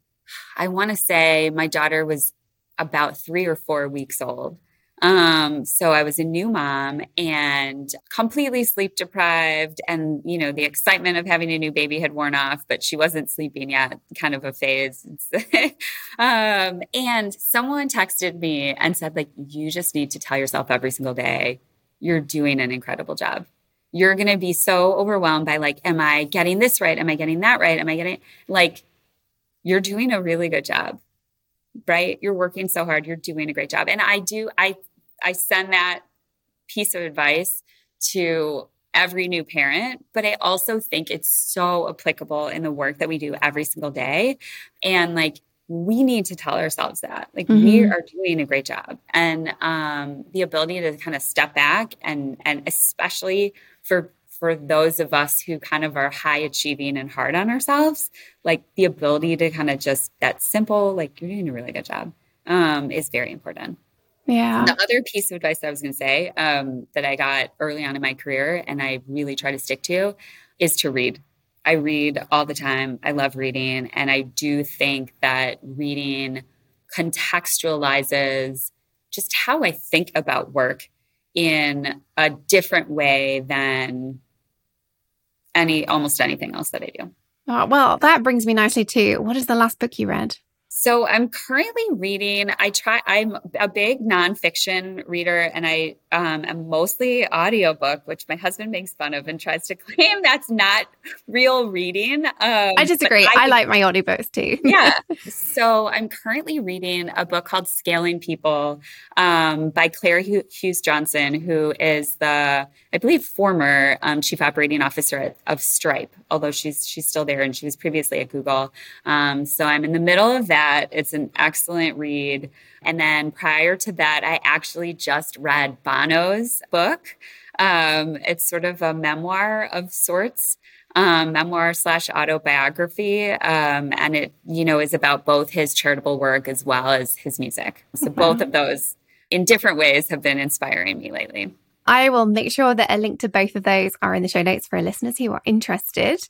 I 0.56 0.68
want 0.68 0.90
to 0.90 0.96
say 0.96 1.50
my 1.50 1.68
daughter 1.68 2.04
was 2.04 2.32
about 2.78 3.16
three 3.16 3.46
or 3.46 3.54
four 3.54 3.88
weeks 3.88 4.20
old. 4.20 4.58
Um, 5.02 5.64
so 5.64 5.90
I 5.90 6.04
was 6.04 6.20
a 6.20 6.24
new 6.24 6.48
mom 6.48 7.02
and 7.18 7.90
completely 8.14 8.62
sleep 8.62 8.94
deprived. 8.94 9.80
And, 9.88 10.22
you 10.24 10.38
know, 10.38 10.52
the 10.52 10.62
excitement 10.62 11.18
of 11.18 11.26
having 11.26 11.50
a 11.50 11.58
new 11.58 11.72
baby 11.72 11.98
had 11.98 12.12
worn 12.12 12.36
off, 12.36 12.64
but 12.68 12.84
she 12.84 12.96
wasn't 12.96 13.28
sleeping 13.28 13.70
yet, 13.70 13.98
kind 14.16 14.32
of 14.34 14.44
a 14.44 14.52
phase. 14.52 15.04
um, 16.20 16.82
and 16.94 17.34
someone 17.34 17.88
texted 17.88 18.38
me 18.38 18.74
and 18.74 18.96
said, 18.96 19.16
like, 19.16 19.28
you 19.36 19.72
just 19.72 19.94
need 19.96 20.12
to 20.12 20.20
tell 20.20 20.38
yourself 20.38 20.70
every 20.70 20.92
single 20.92 21.14
day, 21.14 21.60
you're 21.98 22.20
doing 22.20 22.60
an 22.60 22.70
incredible 22.70 23.16
job. 23.16 23.46
You're 23.90 24.14
going 24.14 24.28
to 24.28 24.38
be 24.38 24.52
so 24.52 24.94
overwhelmed 24.94 25.46
by, 25.46 25.56
like, 25.56 25.80
am 25.84 26.00
I 26.00 26.24
getting 26.24 26.60
this 26.60 26.80
right? 26.80 26.96
Am 26.96 27.10
I 27.10 27.16
getting 27.16 27.40
that 27.40 27.58
right? 27.60 27.78
Am 27.78 27.88
I 27.88 27.96
getting, 27.96 28.20
like, 28.46 28.84
you're 29.64 29.80
doing 29.80 30.12
a 30.12 30.22
really 30.22 30.48
good 30.48 30.64
job 30.64 31.00
right 31.86 32.18
you're 32.20 32.34
working 32.34 32.68
so 32.68 32.84
hard 32.84 33.06
you're 33.06 33.16
doing 33.16 33.48
a 33.48 33.52
great 33.52 33.70
job 33.70 33.88
and 33.88 34.00
i 34.00 34.18
do 34.18 34.50
i 34.58 34.74
I 35.22 35.32
send 35.32 35.72
that 35.72 36.00
piece 36.68 36.94
of 36.94 37.02
advice 37.02 37.62
to 38.10 38.68
every 38.94 39.28
new 39.28 39.44
parent, 39.44 40.04
but 40.12 40.26
I 40.26 40.34
also 40.40 40.80
think 40.80 41.10
it's 41.10 41.30
so 41.30 41.88
applicable 41.88 42.48
in 42.48 42.62
the 42.62 42.72
work 42.72 42.98
that 42.98 43.08
we 43.08 43.18
do 43.18 43.34
every 43.40 43.64
single 43.64 43.90
day. 43.90 44.38
And 44.82 45.14
like, 45.14 45.40
we 45.68 46.02
need 46.02 46.26
to 46.26 46.36
tell 46.36 46.58
ourselves 46.58 47.00
that 47.00 47.30
like 47.34 47.46
mm-hmm. 47.46 47.64
we 47.64 47.84
are 47.84 48.02
doing 48.02 48.40
a 48.40 48.46
great 48.46 48.66
job 48.66 48.98
and 49.10 49.54
um, 49.62 50.24
the 50.32 50.42
ability 50.42 50.80
to 50.80 50.96
kind 50.98 51.14
of 51.16 51.22
step 51.22 51.54
back 51.54 51.94
and 52.02 52.36
and 52.44 52.62
especially 52.66 53.54
for 53.82 54.12
for 54.28 54.54
those 54.54 55.00
of 55.00 55.14
us 55.14 55.40
who 55.40 55.58
kind 55.58 55.84
of 55.84 55.96
are 55.96 56.10
high 56.10 56.38
achieving 56.38 56.98
and 56.98 57.10
hard 57.10 57.34
on 57.34 57.48
ourselves 57.48 58.10
like 58.44 58.62
the 58.74 58.84
ability 58.84 59.36
to 59.36 59.50
kind 59.50 59.70
of 59.70 59.78
just 59.78 60.12
that 60.20 60.42
simple 60.42 60.94
like 60.94 61.20
you're 61.20 61.30
doing 61.30 61.48
a 61.48 61.52
really 61.52 61.72
good 61.72 61.84
job 61.86 62.12
um, 62.46 62.90
is 62.90 63.08
very 63.08 63.30
important 63.30 63.78
yeah. 64.26 64.64
The 64.64 64.80
other 64.80 65.02
piece 65.02 65.30
of 65.30 65.36
advice 65.36 65.64
I 65.64 65.70
was 65.70 65.82
going 65.82 65.92
to 65.92 65.96
say 65.96 66.30
um, 66.30 66.86
that 66.94 67.04
I 67.04 67.16
got 67.16 67.52
early 67.58 67.84
on 67.84 67.96
in 67.96 68.02
my 68.02 68.14
career 68.14 68.62
and 68.66 68.82
I 68.82 69.00
really 69.06 69.34
try 69.34 69.52
to 69.52 69.58
stick 69.58 69.82
to 69.84 70.14
is 70.58 70.76
to 70.76 70.90
read. 70.90 71.22
I 71.64 71.72
read 71.72 72.26
all 72.30 72.46
the 72.46 72.54
time. 72.54 72.98
I 73.02 73.12
love 73.12 73.36
reading. 73.36 73.90
And 73.92 74.10
I 74.10 74.22
do 74.22 74.64
think 74.64 75.14
that 75.20 75.58
reading 75.62 76.42
contextualizes 76.96 78.70
just 79.10 79.34
how 79.34 79.62
I 79.62 79.72
think 79.72 80.10
about 80.14 80.52
work 80.52 80.88
in 81.34 82.02
a 82.16 82.30
different 82.30 82.90
way 82.90 83.40
than 83.40 84.20
any 85.54 85.86
almost 85.86 86.20
anything 86.20 86.54
else 86.54 86.70
that 86.70 86.82
I 86.82 86.90
do. 86.98 87.10
Oh, 87.48 87.66
well, 87.66 87.98
that 87.98 88.22
brings 88.22 88.46
me 88.46 88.54
nicely 88.54 88.84
to 88.86 89.18
what 89.18 89.36
is 89.36 89.46
the 89.46 89.54
last 89.54 89.78
book 89.78 89.98
you 89.98 90.06
read? 90.06 90.36
So 90.74 91.06
I'm 91.06 91.28
currently 91.28 91.84
reading. 91.90 92.50
I 92.58 92.70
try. 92.70 93.02
I'm 93.06 93.36
a 93.60 93.68
big 93.68 94.00
nonfiction 94.00 95.06
reader, 95.06 95.38
and 95.38 95.66
I 95.66 95.96
um, 96.10 96.46
am 96.46 96.70
mostly 96.70 97.28
audiobook, 97.28 98.06
which 98.06 98.24
my 98.26 98.36
husband 98.36 98.70
makes 98.70 98.94
fun 98.94 99.12
of 99.12 99.28
and 99.28 99.38
tries 99.38 99.66
to 99.66 99.74
claim 99.76 100.22
that's 100.22 100.50
not 100.50 100.86
real 101.28 101.68
reading. 101.68 102.24
Um, 102.24 102.32
I 102.40 102.86
disagree. 102.86 103.26
I, 103.26 103.44
I, 103.44 103.46
like 103.48 103.68
my 103.68 103.80
audiobooks 103.80 104.30
too. 104.32 104.58
yeah. 104.64 104.94
So 105.24 105.88
I'm 105.88 106.08
currently 106.08 106.58
reading 106.58 107.10
a 107.14 107.26
book 107.26 107.44
called 107.44 107.68
Scaling 107.68 108.18
People 108.18 108.80
um, 109.18 109.70
by 109.70 109.88
Claire 109.88 110.20
Hughes 110.20 110.80
Johnson, 110.80 111.34
who 111.38 111.74
is 111.78 112.16
the, 112.16 112.66
I 112.92 112.98
believe, 112.98 113.24
former 113.24 113.98
um, 114.00 114.22
chief 114.22 114.40
operating 114.40 114.80
officer 114.80 115.18
at, 115.18 115.36
of 115.46 115.60
Stripe, 115.60 116.16
although 116.30 116.50
she's 116.50 116.86
she's 116.86 117.06
still 117.06 117.26
there 117.26 117.42
and 117.42 117.54
she 117.54 117.66
was 117.66 117.76
previously 117.76 118.20
at 118.20 118.30
Google. 118.30 118.72
Um, 119.04 119.44
so 119.44 119.66
I'm 119.66 119.84
in 119.84 119.92
the 119.92 120.00
middle 120.00 120.30
of 120.30 120.48
that 120.48 120.61
that. 120.62 120.88
It's 120.98 121.14
an 121.14 121.30
excellent 121.36 121.98
read. 121.98 122.50
And 122.82 122.98
then 122.98 123.30
prior 123.30 123.74
to 123.76 123.92
that, 123.92 124.20
I 124.24 124.40
actually 124.56 124.92
just 124.94 125.36
read 125.36 125.82
Bono's 125.82 126.62
book. 126.70 127.02
Um, 127.58 128.16
it's 128.30 128.44
sort 128.44 128.64
of 128.64 128.82
a 128.82 128.92
memoir 128.94 129.68
of 129.78 129.92
sorts. 129.92 130.58
um, 130.94 131.32
memoir 131.32 131.74
slash 131.74 132.10
autobiography. 132.10 133.30
Um, 133.30 133.92
and 133.96 134.16
it, 134.16 134.32
you 134.46 134.64
know, 134.64 134.78
is 134.78 134.94
about 134.94 135.24
both 135.24 135.50
his 135.50 135.74
charitable 135.74 136.18
work 136.18 136.48
as 136.48 136.64
well 136.64 136.88
as 136.88 137.16
his 137.16 137.38
music. 137.38 137.84
So 137.94 138.10
both 138.10 138.40
of 138.40 138.52
those 138.52 138.96
in 139.30 139.44
different 139.44 139.78
ways 139.78 140.08
have 140.08 140.22
been 140.22 140.38
inspiring 140.38 140.98
me 140.98 141.10
lately. 141.10 141.54
I 141.86 142.10
will 142.10 142.26
make 142.26 142.52
sure 142.52 142.74
that 142.74 142.92
a 142.92 142.98
link 142.98 143.20
to 143.20 143.28
both 143.28 143.56
of 143.56 143.64
those 143.64 143.92
are 144.02 144.14
in 144.14 144.22
the 144.22 144.28
show 144.28 144.42
notes 144.42 144.66
for 144.68 144.80
listeners 144.80 145.18
who 145.18 145.32
are 145.32 145.42
interested. 145.44 146.20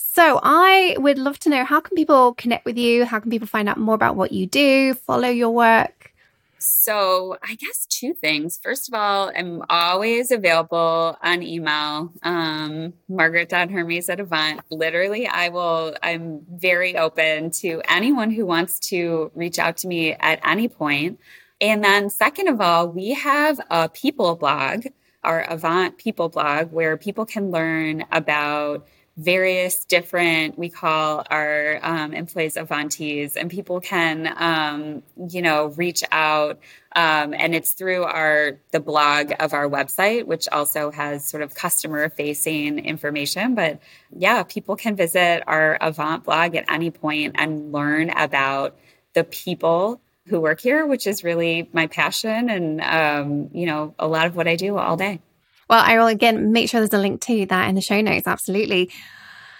So 0.00 0.38
I 0.44 0.94
would 0.98 1.18
love 1.18 1.40
to 1.40 1.48
know 1.48 1.64
how 1.64 1.80
can 1.80 1.96
people 1.96 2.34
connect 2.34 2.64
with 2.64 2.78
you? 2.78 3.04
How 3.04 3.18
can 3.18 3.30
people 3.30 3.48
find 3.48 3.68
out 3.68 3.78
more 3.78 3.96
about 3.96 4.14
what 4.14 4.30
you 4.30 4.46
do, 4.46 4.94
follow 4.94 5.28
your 5.28 5.50
work? 5.50 6.12
So, 6.60 7.36
I 7.42 7.56
guess 7.56 7.84
two 7.86 8.14
things. 8.14 8.60
First 8.62 8.88
of 8.88 8.94
all, 8.94 9.32
I'm 9.36 9.62
always 9.68 10.30
available 10.30 11.16
on 11.20 11.42
email, 11.42 12.12
um, 12.22 12.92
margaret.hermes 13.08 14.08
at 14.08 14.20
Avant. 14.20 14.60
Literally, 14.70 15.26
I 15.26 15.48
will, 15.48 15.96
I'm 16.00 16.46
very 16.48 16.96
open 16.96 17.50
to 17.62 17.82
anyone 17.88 18.30
who 18.30 18.46
wants 18.46 18.78
to 18.90 19.32
reach 19.34 19.58
out 19.58 19.76
to 19.78 19.88
me 19.88 20.12
at 20.12 20.40
any 20.44 20.68
point. 20.68 21.18
And 21.60 21.82
then, 21.82 22.08
second 22.08 22.48
of 22.48 22.60
all, 22.60 22.88
we 22.88 23.14
have 23.14 23.60
a 23.68 23.88
people 23.88 24.36
blog, 24.36 24.86
our 25.24 25.42
Avant 25.42 25.98
people 25.98 26.28
blog, 26.28 26.70
where 26.70 26.96
people 26.96 27.26
can 27.26 27.50
learn 27.50 28.04
about 28.12 28.86
various 29.18 29.84
different 29.84 30.56
we 30.56 30.68
call 30.68 31.24
our 31.28 31.80
um, 31.82 32.14
employees 32.14 32.54
avantees 32.54 33.34
and 33.34 33.50
people 33.50 33.80
can 33.80 34.32
um, 34.36 35.02
you 35.28 35.42
know 35.42 35.66
reach 35.76 36.04
out 36.12 36.60
um, 36.94 37.34
and 37.34 37.52
it's 37.52 37.72
through 37.72 38.04
our 38.04 38.60
the 38.70 38.78
blog 38.78 39.32
of 39.40 39.54
our 39.54 39.68
website 39.68 40.24
which 40.24 40.46
also 40.52 40.92
has 40.92 41.26
sort 41.26 41.42
of 41.42 41.52
customer 41.52 42.08
facing 42.08 42.78
information. 42.78 43.56
But 43.56 43.80
yeah 44.16 44.44
people 44.44 44.76
can 44.76 44.94
visit 44.94 45.42
our 45.48 45.76
avant 45.80 46.22
blog 46.22 46.54
at 46.54 46.70
any 46.70 46.92
point 46.92 47.34
and 47.38 47.72
learn 47.72 48.10
about 48.10 48.78
the 49.14 49.24
people 49.24 50.00
who 50.28 50.40
work 50.40 50.60
here 50.60 50.86
which 50.86 51.08
is 51.08 51.24
really 51.24 51.68
my 51.72 51.88
passion 51.88 52.48
and 52.48 52.80
um, 52.82 53.50
you 53.52 53.66
know 53.66 53.94
a 53.98 54.06
lot 54.06 54.26
of 54.26 54.36
what 54.36 54.46
i 54.46 54.54
do 54.54 54.76
all 54.76 54.96
day 54.96 55.20
well, 55.68 55.82
I 55.84 55.98
will 55.98 56.06
again 56.06 56.52
make 56.52 56.68
sure 56.68 56.80
there's 56.80 56.92
a 56.92 56.98
link 56.98 57.20
to 57.22 57.46
that 57.46 57.68
in 57.68 57.74
the 57.74 57.80
show 57.80 58.00
notes. 58.00 58.26
Absolutely. 58.26 58.90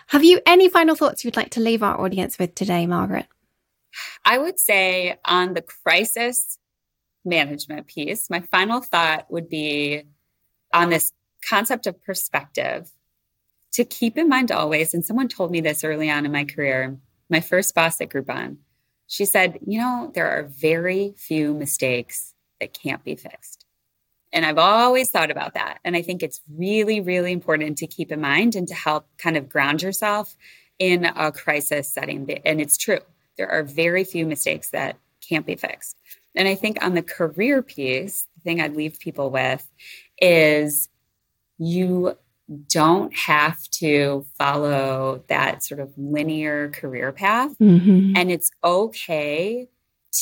Have 0.09 0.25
you 0.25 0.41
any 0.47 0.69
final 0.69 0.95
thoughts 0.95 1.25
you'd 1.25 1.37
like 1.37 1.51
to 1.51 1.61
leave 1.61 1.83
our 1.83 2.01
audience 2.01 2.39
with 2.39 2.55
today, 2.55 2.87
Margaret? 2.87 3.27
I 4.25 4.39
would 4.39 4.59
say 4.59 5.19
on 5.25 5.55
the 5.55 5.63
crisis 5.63 6.59
management 7.25 7.87
piece, 7.87 8.31
my 8.31 8.41
final 8.41 8.81
thought 8.81 9.31
would 9.31 9.49
be 9.49 10.05
on 10.73 10.91
this 10.91 11.13
concept 11.49 11.87
of 11.87 12.03
perspective 12.03 12.91
to 13.73 13.85
keep 13.85 14.17
in 14.17 14.29
mind 14.29 14.51
always. 14.51 14.95
And 14.95 15.05
someone 15.05 15.29
told 15.29 15.51
me 15.51 15.61
this 15.61 15.85
early 15.85 16.11
on 16.11 16.25
in 16.25 16.33
my 16.33 16.45
career, 16.45 16.99
my 17.29 17.41
first 17.41 17.75
boss 17.75 18.01
at 18.01 18.09
Groupon. 18.09 18.57
She 19.07 19.25
said, 19.25 19.59
You 19.67 19.81
know, 19.81 20.11
there 20.15 20.29
are 20.29 20.45
very 20.45 21.15
few 21.17 21.55
mistakes 21.55 22.35
that 22.61 22.73
can't 22.73 23.05
be 23.05 23.15
fixed. 23.15 23.65
And 24.33 24.45
I've 24.45 24.59
always 24.59 25.11
thought 25.11 25.31
about 25.31 25.55
that. 25.55 25.79
And 25.85 25.97
I 25.97 26.03
think 26.03 26.23
it's 26.23 26.41
really, 26.55 27.01
really 27.01 27.33
important 27.33 27.79
to 27.79 27.87
keep 27.87 28.13
in 28.13 28.21
mind 28.21 28.55
and 28.55 28.69
to 28.69 28.75
help 28.75 29.07
kind 29.19 29.37
of 29.37 29.49
ground 29.49 29.83
yourself 29.83 30.37
in 30.79 31.05
a 31.05 31.33
crisis 31.33 31.93
setting. 31.93 32.31
And 32.45 32.61
it's 32.61 32.77
true, 32.77 33.01
there 33.37 33.51
are 33.51 33.63
very 33.63 34.05
few 34.05 34.27
mistakes 34.27 34.71
that 34.71 34.97
can't 35.27 35.47
be 35.47 35.57
fixed. 35.57 35.97
And 36.35 36.47
I 36.47 36.55
think 36.55 36.85
on 36.85 36.95
the 36.95 37.03
career 37.03 37.63
piece, 37.63 38.27
the 38.37 38.41
thing 38.43 38.61
I'd 38.61 38.77
leave 38.77 39.01
people 39.01 39.31
with 39.31 39.67
is 40.21 40.89
you 41.59 42.17
don't 42.69 43.15
have 43.15 43.63
to 43.71 44.25
follow 44.39 45.23
that 45.29 45.65
sort 45.65 45.81
of 45.81 45.93
linear 45.97 46.71
career 46.71 47.13
path. 47.13 47.59
Mm-hmm. 47.59 48.13
And 48.17 48.31
it's 48.31 48.51
okay 48.63 49.69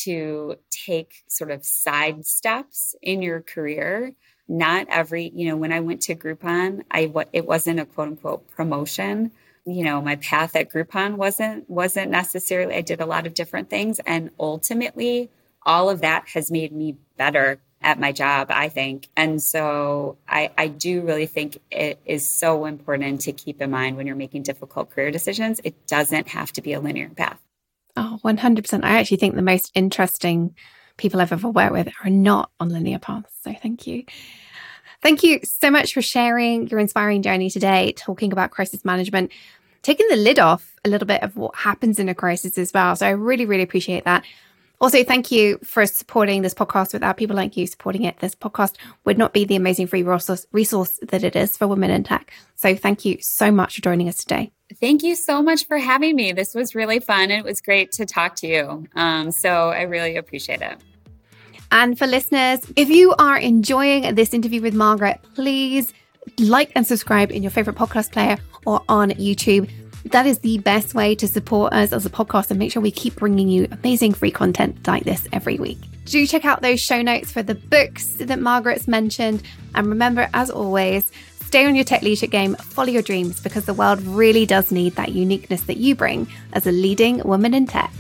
to 0.05 0.57
take 0.71 1.25
sort 1.29 1.51
of 1.51 1.65
side 1.65 2.25
steps 2.27 2.95
in 3.03 3.23
your 3.23 3.41
career. 3.41 4.15
Not 4.49 4.87
every, 4.89 5.33
you 5.35 5.49
know, 5.49 5.57
when 5.57 5.73
I 5.73 5.81
went 5.81 6.03
to 6.03 6.15
Groupon, 6.15 6.83
I 6.91 7.07
what 7.07 7.29
it 7.33 7.47
wasn't 7.47 7.81
a 7.81 7.85
quote 7.85 8.09
unquote 8.09 8.49
promotion. 8.49 9.33
You 9.65 9.83
know, 9.83 10.01
my 10.01 10.17
path 10.17 10.55
at 10.55 10.71
Groupon 10.71 11.17
wasn't 11.17 11.69
wasn't 11.69 12.11
necessarily. 12.11 12.77
I 12.77 12.83
did 12.83 13.01
a 13.01 13.07
lot 13.07 13.27
of 13.27 13.35
different 13.35 13.71
things, 13.71 13.99
and 14.07 14.31
ultimately, 14.39 15.31
all 15.63 15.91
of 15.91 16.03
that 16.03 16.29
has 16.29 16.51
made 16.51 16.73
me 16.73 16.97
better 17.17 17.61
at 17.83 18.01
my 18.01 18.13
job, 18.13 18.49
I 18.51 18.69
think. 18.69 19.09
And 19.17 19.43
so 19.43 20.19
I, 20.29 20.51
I 20.57 20.69
do 20.69 21.03
really 21.03 21.27
think 21.27 21.59
it 21.71 22.01
is 22.05 22.29
so 22.29 22.65
important 22.65 23.23
to 23.23 23.33
keep 23.33 23.61
in 23.61 23.71
mind 23.71 23.97
when 23.97 24.07
you're 24.07 24.17
making 24.17 24.43
difficult 24.43 24.91
career 24.91 25.11
decisions. 25.11 25.61
It 25.63 25.87
doesn't 25.87 26.29
have 26.29 26.53
to 26.53 26.63
be 26.63 26.73
a 26.73 26.81
linear 26.81 27.09
path. 27.11 27.41
Oh, 27.97 28.19
100%. 28.25 28.85
I 28.85 28.99
actually 28.99 29.17
think 29.17 29.35
the 29.35 29.43
most 29.43 29.73
interesting 29.75 30.55
people 30.97 31.21
I've 31.21 31.33
ever 31.33 31.49
worked 31.49 31.73
with 31.73 31.89
are 32.05 32.11
not 32.11 32.51
on 32.61 32.69
linear 32.69 32.99
paths. 32.99 33.33
So 33.43 33.55
thank 33.55 33.87
you. 33.87 34.05
Thank 35.03 35.23
you 35.23 35.41
so 35.45 35.71
much 35.71 35.95
for 35.95 36.03
sharing 36.03 36.69
your 36.69 36.81
inspiring 36.81 37.23
journey 37.23 37.51
today, 37.51 37.93
talking 37.93 38.33
about 38.33 38.51
crisis 38.51 38.85
management, 38.85 39.31
taking 39.83 40.09
the 40.09 40.17
lid 40.17 40.39
off 40.39 40.75
a 40.85 40.89
little 40.89 41.07
bit 41.07 41.23
of 41.23 41.37
what 41.37 41.55
happens 41.55 41.99
in 41.99 42.09
a 42.09 42.15
crisis 42.15 42.59
as 42.59 42.73
well. 42.73 42.97
So 42.97 43.07
I 43.07 43.11
really, 43.11 43.47
really 43.47 43.63
appreciate 43.63 44.05
that. 44.05 44.25
Also, 44.79 45.03
thank 45.05 45.31
you 45.33 45.59
for 45.65 45.87
supporting 45.87 46.43
this 46.43 46.53
podcast. 46.53 46.93
Without 46.93 47.17
people 47.17 47.37
like 47.37 47.57
you 47.57 47.67
supporting 47.67 48.05
it, 48.05 48.19
this 48.19 48.35
podcast 48.35 48.75
would 49.05 49.17
not 49.17 49.33
be 49.33 49.45
the 49.45 49.57
amazing 49.57 49.87
free 49.87 50.03
resource, 50.03 50.47
resource 50.53 50.99
that 51.03 51.25
it 51.25 51.35
is 51.35 51.57
for 51.57 51.67
women 51.67 51.91
in 51.91 52.05
tech. 52.05 52.31
So, 52.57 52.75
thank 52.75 53.05
you 53.07 53.17
so 53.21 53.51
much 53.51 53.77
for 53.77 53.83
joining 53.83 54.07
us 54.09 54.17
today. 54.17 54.53
Thank 54.81 55.03
you 55.03 55.15
so 55.15 55.43
much 55.43 55.67
for 55.67 55.79
having 55.79 56.17
me. 56.17 56.33
This 56.33 56.55
was 56.55 56.75
really 56.75 56.99
fun. 56.99 57.31
It 57.31 57.45
was 57.45 57.61
great 57.61 57.93
to 57.93 58.07
talk 58.07 58.35
to 58.37 58.47
you. 58.47 58.87
Um, 58.97 59.31
so, 59.31 59.71
I 59.71 59.83
really 59.83 60.17
appreciate 60.17 60.61
it. 60.61 60.79
And 61.71 61.99
for 61.99 62.07
listeners, 62.07 62.61
if 62.77 62.89
you 62.89 63.15
are 63.19 63.39
enjoying 63.39 64.15
this 64.15 64.33
interview 64.33 64.63
with 64.63 64.75
Margaret, 64.75 65.21
please 65.35 65.93
like 66.39 66.73
and 66.75 66.87
subscribe 66.87 67.31
in 67.31 67.43
your 67.43 67.51
favorite 67.51 67.77
podcast 67.77 68.13
player 68.13 68.39
or 68.65 68.83
on 68.89 69.11
YouTube. 69.13 69.71
That 70.13 70.27
is 70.27 70.39
the 70.39 70.59
best 70.59 70.95
way 70.95 71.17
to 71.17 71.27
support 71.27 71.73
us 71.73 71.93
as 71.93 72.07
a 72.07 72.11
podcast 72.11 72.51
and 72.51 72.59
make 72.59 72.71
sure 72.71 72.81
we 72.81 72.93
keep 72.93 73.17
bringing 73.17 73.49
you 73.49 73.67
amazing 73.73 74.15
free 74.15 74.31
content 74.31 74.87
like 74.87 75.05
this 75.05 75.27
every 75.33 75.59
week. 75.59 75.79
Do 76.05 76.25
check 76.27 76.45
out 76.45 76.63
those 76.63 76.81
show 76.81 77.03
notes 77.03 77.33
for 77.33 77.43
the 77.43 77.57
books 77.57 78.15
that 78.15 78.39
Margaret's 78.39 78.87
mentioned. 78.87 79.43
And 79.75 79.89
remember, 79.89 80.29
as 80.33 80.51
always, 80.51 81.11
stay 81.47 81.65
on 81.65 81.77
your 81.77 81.85
tech 81.85 82.03
leadership 82.03 82.31
game, 82.31 82.57
follow 82.57 82.89
your 82.89 83.03
dreams 83.03 83.41
because 83.41 83.65
the 83.65 83.75
world 83.75 84.03
really 84.03 84.45
does 84.45 84.73
need 84.73 84.97
that 84.97 85.13
uniqueness 85.13 85.63
that 85.63 85.77
you 85.77 85.95
bring 85.95 86.27
as 86.53 86.67
a 86.67 86.73
leading 86.73 87.19
woman 87.21 87.55
in 87.55 87.67
tech. 87.67 87.93